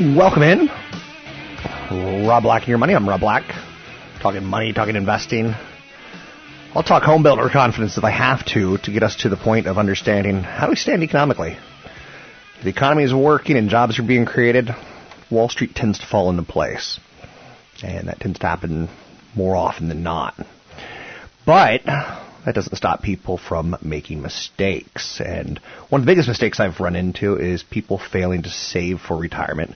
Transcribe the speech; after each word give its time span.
Welcome 0.00 0.44
in. 0.44 0.68
Rob 2.28 2.44
Black 2.44 2.62
and 2.62 2.68
your 2.68 2.78
money. 2.78 2.94
I'm 2.94 3.08
Rob 3.08 3.18
Black. 3.18 3.42
Talking 4.20 4.44
money, 4.44 4.72
talking 4.72 4.94
investing. 4.94 5.56
I'll 6.72 6.84
talk 6.84 7.02
home 7.02 7.24
builder 7.24 7.48
confidence 7.50 7.98
if 7.98 8.04
I 8.04 8.10
have 8.12 8.44
to 8.52 8.78
to 8.78 8.92
get 8.92 9.02
us 9.02 9.16
to 9.22 9.28
the 9.28 9.36
point 9.36 9.66
of 9.66 9.76
understanding 9.76 10.44
how 10.44 10.68
we 10.68 10.76
stand 10.76 11.02
economically. 11.02 11.58
If 12.58 12.62
the 12.62 12.70
economy 12.70 13.02
is 13.02 13.12
working 13.12 13.56
and 13.56 13.68
jobs 13.68 13.98
are 13.98 14.04
being 14.04 14.24
created, 14.24 14.70
Wall 15.32 15.48
Street 15.48 15.74
tends 15.74 15.98
to 15.98 16.06
fall 16.06 16.30
into 16.30 16.44
place. 16.44 17.00
And 17.82 18.06
that 18.06 18.20
tends 18.20 18.38
to 18.38 18.46
happen 18.46 18.88
more 19.34 19.56
often 19.56 19.88
than 19.88 20.04
not. 20.04 20.36
But 21.44 21.82
that 22.48 22.54
doesn't 22.54 22.76
stop 22.76 23.02
people 23.02 23.36
from 23.36 23.76
making 23.82 24.22
mistakes. 24.22 25.20
And 25.20 25.60
one 25.90 26.00
of 26.00 26.06
the 26.06 26.10
biggest 26.10 26.28
mistakes 26.28 26.58
I've 26.58 26.80
run 26.80 26.96
into 26.96 27.36
is 27.36 27.62
people 27.62 27.98
failing 27.98 28.44
to 28.44 28.48
save 28.48 29.02
for 29.02 29.18
retirement 29.18 29.74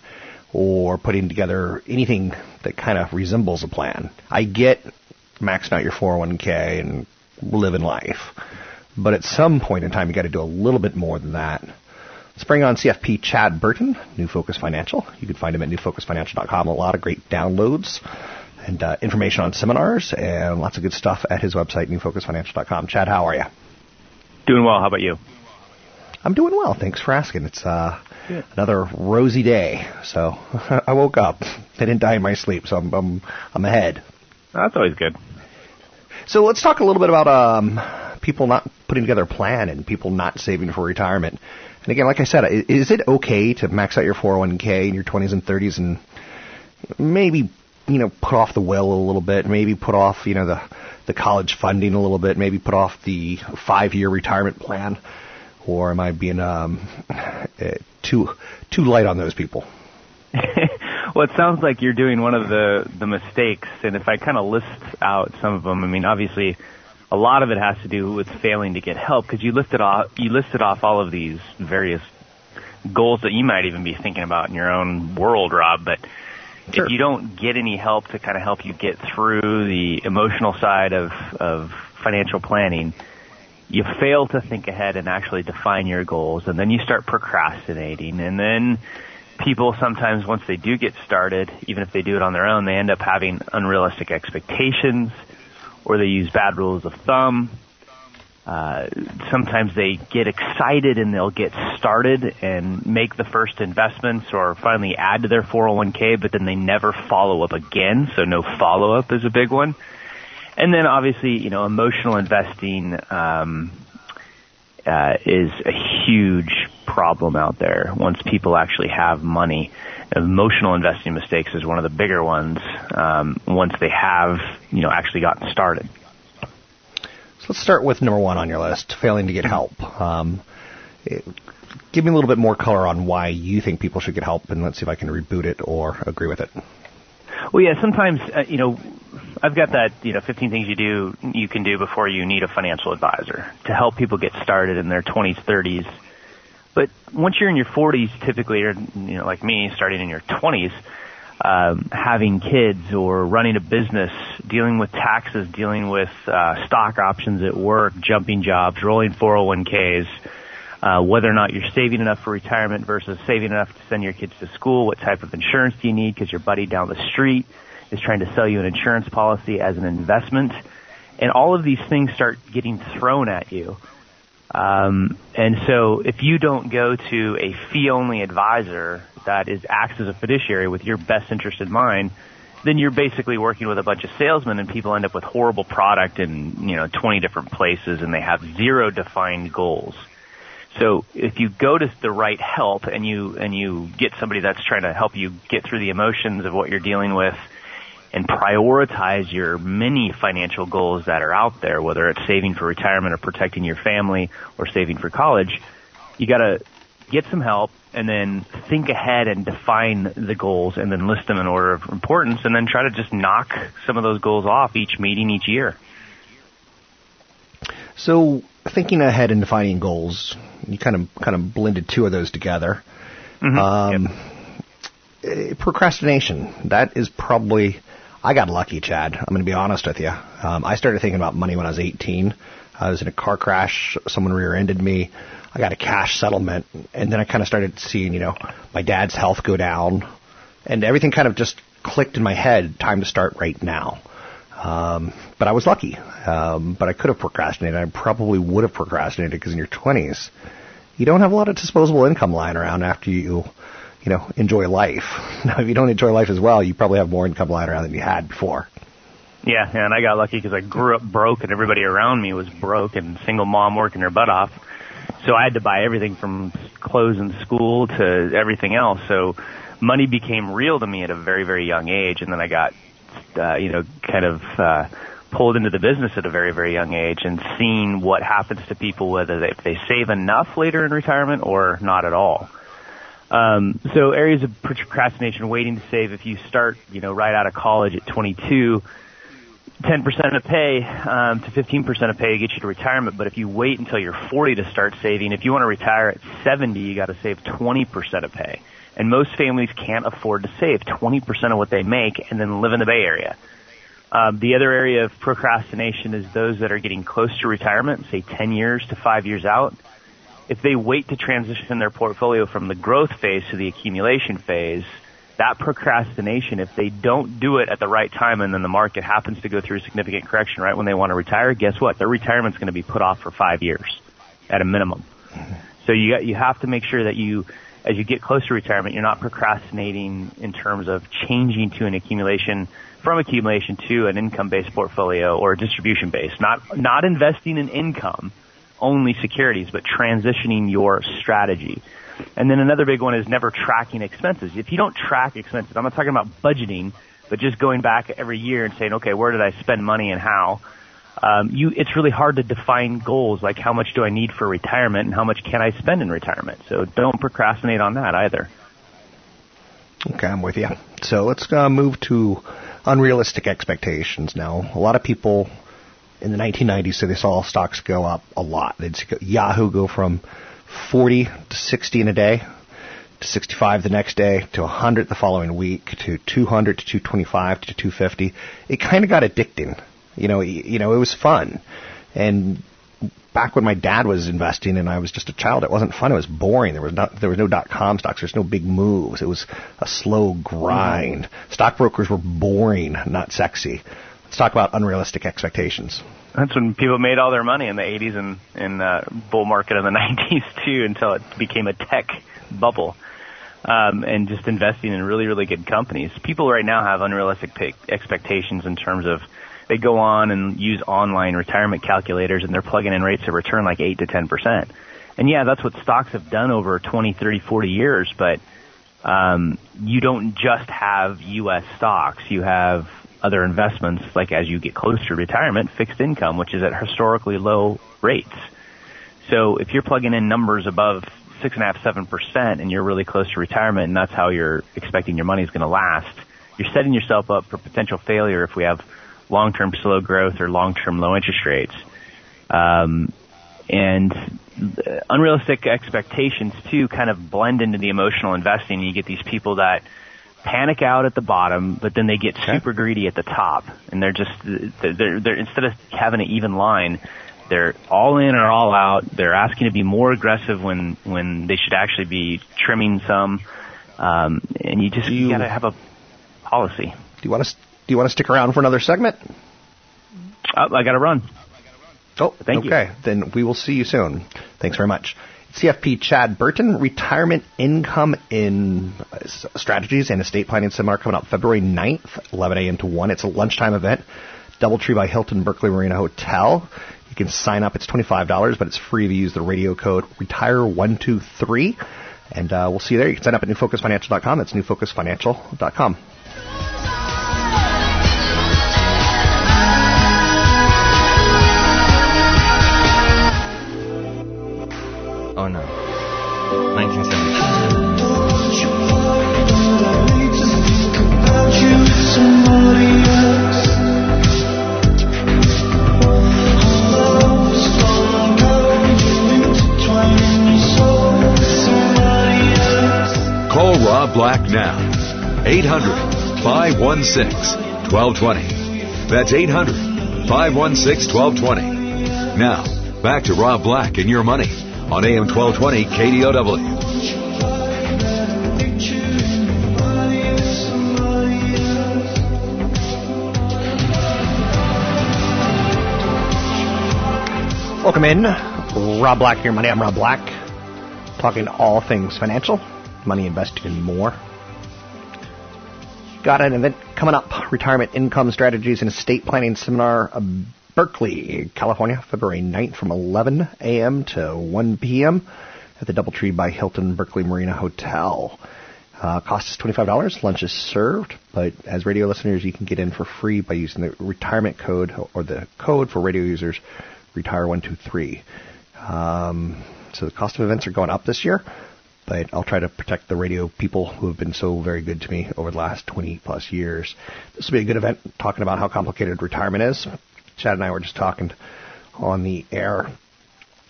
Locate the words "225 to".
376.85-377.75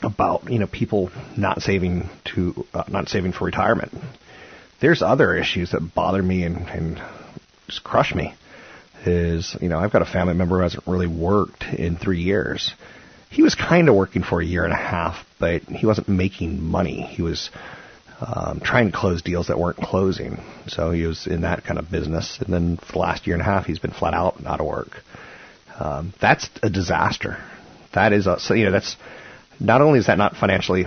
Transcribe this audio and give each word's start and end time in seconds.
about 0.02 0.50
you 0.50 0.58
know 0.58 0.66
people 0.66 1.10
not 1.36 1.62
saving 1.62 2.08
to 2.34 2.66
uh, 2.74 2.84
not 2.88 3.08
saving 3.08 3.32
for 3.32 3.44
retirement. 3.44 3.92
There's 4.80 5.02
other 5.02 5.36
issues 5.36 5.70
that 5.72 5.94
bother 5.94 6.22
me 6.22 6.42
and, 6.44 6.56
and 6.68 7.02
just 7.68 7.84
crush 7.84 8.14
me. 8.14 8.34
Is 9.04 9.56
you 9.60 9.68
know 9.68 9.78
I've 9.78 9.92
got 9.92 10.02
a 10.02 10.06
family 10.06 10.34
member 10.34 10.56
who 10.56 10.62
hasn't 10.62 10.86
really 10.86 11.06
worked 11.06 11.64
in 11.64 11.96
three 11.96 12.22
years. 12.22 12.72
He 13.30 13.42
was 13.42 13.54
kind 13.54 13.88
of 13.88 13.94
working 13.94 14.22
for 14.22 14.40
a 14.40 14.44
year 14.44 14.64
and 14.64 14.72
a 14.72 14.76
half, 14.76 15.24
but 15.38 15.62
he 15.62 15.86
wasn't 15.86 16.08
making 16.08 16.62
money. 16.62 17.02
He 17.02 17.22
was 17.22 17.50
um, 18.24 18.60
trying 18.60 18.90
to 18.90 18.96
close 18.96 19.22
deals 19.22 19.48
that 19.48 19.58
weren't 19.58 19.78
closing. 19.78 20.38
So 20.68 20.90
he 20.92 21.04
was 21.04 21.26
in 21.26 21.40
that 21.40 21.64
kind 21.64 21.78
of 21.78 21.90
business. 21.90 22.38
And 22.40 22.52
then 22.52 22.76
for 22.76 22.92
the 22.92 22.98
last 22.98 23.26
year 23.26 23.34
and 23.34 23.42
a 23.42 23.44
half, 23.44 23.66
he's 23.66 23.78
been 23.80 23.92
flat 23.92 24.14
out 24.14 24.36
out 24.46 24.60
of 24.60 24.66
work. 24.66 25.02
Um, 25.78 26.14
that's 26.20 26.48
a 26.62 26.70
disaster. 26.70 27.42
That 27.94 28.12
is 28.12 28.26
a, 28.26 28.38
so, 28.38 28.54
you 28.54 28.66
know, 28.66 28.70
that's 28.70 28.96
not 29.58 29.80
only 29.80 29.98
is 29.98 30.06
that 30.06 30.18
not 30.18 30.36
financially, 30.36 30.84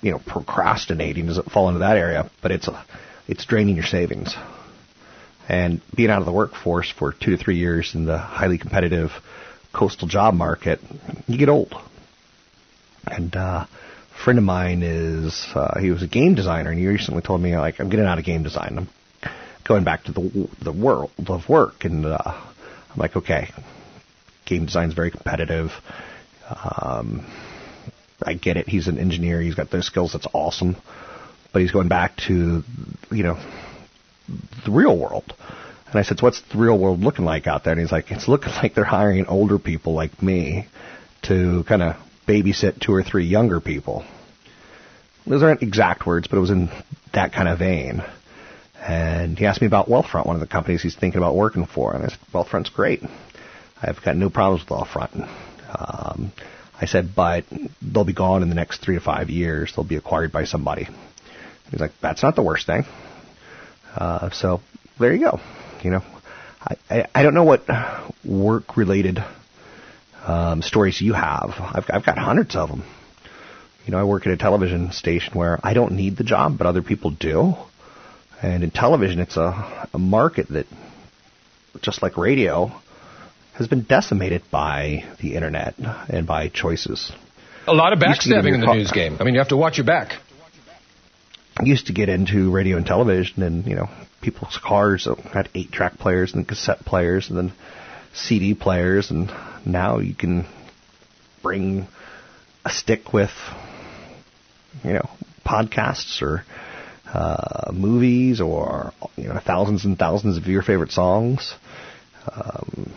you 0.00 0.10
know, 0.12 0.18
procrastinating, 0.18 1.26
does 1.26 1.38
it 1.38 1.46
fall 1.46 1.68
into 1.68 1.80
that 1.80 1.96
area, 1.96 2.30
but 2.42 2.50
it's 2.50 2.68
a, 2.68 2.84
it's 3.26 3.44
draining 3.44 3.76
your 3.76 3.84
savings. 3.84 4.34
And 5.48 5.80
being 5.94 6.10
out 6.10 6.20
of 6.20 6.26
the 6.26 6.32
workforce 6.32 6.90
for 6.90 7.12
two 7.12 7.36
to 7.36 7.42
three 7.42 7.56
years 7.56 7.94
in 7.94 8.04
the 8.04 8.18
highly 8.18 8.58
competitive 8.58 9.10
coastal 9.72 10.08
job 10.08 10.34
market, 10.34 10.80
you 11.26 11.38
get 11.38 11.48
old. 11.48 11.74
And 13.06 13.34
uh, 13.34 13.66
friend 14.24 14.38
of 14.38 14.44
mine 14.44 14.82
is 14.82 15.46
uh, 15.54 15.78
he 15.80 15.90
was 15.90 16.02
a 16.02 16.06
game 16.06 16.34
designer, 16.34 16.70
and 16.70 16.78
he 16.78 16.86
recently 16.86 17.22
told 17.22 17.40
me 17.40 17.56
like 17.56 17.80
I'm 17.80 17.88
getting 17.88 18.06
out 18.06 18.18
of 18.18 18.24
game 18.24 18.42
design. 18.42 18.76
I'm 18.78 19.32
going 19.66 19.84
back 19.84 20.04
to 20.04 20.12
the 20.12 20.48
the 20.62 20.72
world 20.72 21.10
of 21.26 21.48
work, 21.48 21.84
and 21.84 22.04
uh, 22.06 22.18
I'm 22.24 22.96
like, 22.96 23.16
okay, 23.16 23.50
game 24.46 24.66
design 24.66 24.88
is 24.88 24.94
very 24.94 25.10
competitive. 25.10 25.70
Um, 26.50 27.26
I 28.22 28.34
get 28.34 28.56
it. 28.56 28.68
He's 28.68 28.88
an 28.88 28.98
engineer. 28.98 29.40
He's 29.40 29.54
got 29.54 29.70
those 29.70 29.86
skills. 29.86 30.12
That's 30.12 30.26
awesome. 30.32 30.76
But 31.52 31.62
he's 31.62 31.70
going 31.70 31.88
back 31.88 32.16
to, 32.28 32.62
you 33.10 33.22
know, 33.22 33.38
the 34.64 34.70
real 34.70 34.98
world. 34.98 35.34
And 35.86 35.96
I 35.96 36.02
said, 36.02 36.18
so 36.18 36.26
what's 36.26 36.42
the 36.52 36.58
real 36.58 36.78
world 36.78 37.00
looking 37.00 37.24
like 37.24 37.46
out 37.46 37.64
there? 37.64 37.72
And 37.72 37.80
he's 37.80 37.92
like, 37.92 38.10
it's 38.10 38.28
looking 38.28 38.52
like 38.62 38.74
they're 38.74 38.84
hiring 38.84 39.26
older 39.26 39.58
people 39.58 39.94
like 39.94 40.22
me 40.22 40.66
to 41.22 41.64
kind 41.64 41.82
of 41.82 41.96
babysit 42.28 42.80
two 42.80 42.92
or 42.92 43.02
three 43.02 43.24
younger 43.24 43.60
people. 43.60 44.04
Those 45.26 45.42
aren't 45.42 45.62
exact 45.62 46.06
words, 46.06 46.28
but 46.28 46.36
it 46.36 46.40
was 46.40 46.50
in 46.50 46.70
that 47.12 47.32
kind 47.32 47.48
of 47.48 47.58
vein. 47.58 48.02
And 48.80 49.38
he 49.38 49.46
asked 49.46 49.60
me 49.60 49.66
about 49.66 49.88
Wealthfront, 49.88 50.26
one 50.26 50.36
of 50.36 50.40
the 50.40 50.46
companies 50.46 50.82
he's 50.82 50.94
thinking 50.94 51.18
about 51.18 51.34
working 51.34 51.66
for. 51.66 51.94
And 51.94 52.04
I 52.04 52.08
said, 52.08 52.18
Wealthfront's 52.32 52.70
great. 52.70 53.02
I've 53.82 54.02
got 54.02 54.16
no 54.16 54.30
problems 54.30 54.62
with 54.62 54.70
Wealthfront. 54.70 55.28
Um, 55.68 56.32
I 56.80 56.86
said, 56.86 57.10
but 57.14 57.44
they'll 57.82 58.04
be 58.04 58.14
gone 58.14 58.42
in 58.42 58.48
the 58.48 58.54
next 58.54 58.82
three 58.82 58.94
to 58.94 59.00
five 59.00 59.30
years. 59.30 59.72
They'll 59.74 59.84
be 59.84 59.96
acquired 59.96 60.32
by 60.32 60.44
somebody. 60.44 60.86
He's 61.70 61.80
like, 61.80 61.92
that's 62.00 62.22
not 62.22 62.36
the 62.36 62.42
worst 62.42 62.66
thing. 62.66 62.84
Uh, 63.94 64.30
so 64.30 64.60
there 64.98 65.12
you 65.12 65.20
go. 65.20 65.40
You 65.82 65.90
know, 65.90 66.02
I, 66.60 66.76
I, 66.88 67.06
I 67.16 67.22
don't 67.22 67.34
know 67.34 67.44
what 67.44 67.64
work 68.24 68.76
related 68.76 69.18
um, 70.28 70.62
stories 70.62 71.00
you 71.00 71.14
have. 71.14 71.54
I've, 71.58 71.84
I've 71.88 72.04
got 72.04 72.18
hundreds 72.18 72.54
of 72.54 72.68
them. 72.68 72.84
You 73.86 73.92
know, 73.92 73.98
I 73.98 74.04
work 74.04 74.26
at 74.26 74.32
a 74.32 74.36
television 74.36 74.92
station 74.92 75.32
where 75.32 75.58
I 75.62 75.72
don't 75.72 75.92
need 75.92 76.18
the 76.18 76.24
job, 76.24 76.58
but 76.58 76.66
other 76.66 76.82
people 76.82 77.10
do. 77.10 77.54
And 78.42 78.62
in 78.62 78.70
television, 78.70 79.20
it's 79.20 79.38
a, 79.38 79.88
a 79.92 79.98
market 79.98 80.48
that, 80.50 80.66
just 81.80 82.02
like 82.02 82.18
radio, 82.18 82.70
has 83.54 83.66
been 83.66 83.82
decimated 83.82 84.42
by 84.52 85.04
the 85.20 85.34
internet 85.34 85.74
and 86.08 86.26
by 86.26 86.48
choices. 86.48 87.10
A 87.66 87.72
lot 87.72 87.92
of 87.94 88.00
Used 88.00 88.20
to 88.22 88.28
get 88.28 88.44
backstabbing 88.44 88.54
in 88.54 88.60
the 88.60 88.74
news 88.74 88.92
game. 88.92 89.16
I 89.18 89.24
mean, 89.24 89.34
you 89.34 89.40
have 89.40 89.48
to 89.48 89.56
watch 89.56 89.78
your 89.78 89.86
back. 89.86 90.12
I 91.58 91.64
used 91.64 91.86
to 91.86 91.92
get 91.92 92.08
into 92.08 92.52
radio 92.52 92.76
and 92.76 92.86
television, 92.86 93.42
and 93.42 93.66
you 93.66 93.74
know, 93.74 93.88
people's 94.20 94.58
cars 94.62 95.08
had 95.32 95.48
eight-track 95.54 95.98
players 95.98 96.34
and 96.34 96.46
cassette 96.46 96.80
players, 96.80 97.30
and 97.30 97.38
then 97.38 97.52
CD 98.18 98.54
players, 98.54 99.10
and 99.10 99.30
now 99.64 99.98
you 99.98 100.14
can 100.14 100.46
bring 101.42 101.86
a 102.64 102.70
stick 102.70 103.12
with, 103.12 103.30
you 104.84 104.94
know, 104.94 105.08
podcasts 105.44 106.20
or 106.22 106.44
uh, 107.12 107.70
movies 107.72 108.40
or 108.40 108.92
you 109.16 109.28
know 109.28 109.40
thousands 109.44 109.84
and 109.84 109.98
thousands 109.98 110.36
of 110.36 110.46
your 110.46 110.62
favorite 110.62 110.90
songs. 110.90 111.54
Um, 112.30 112.92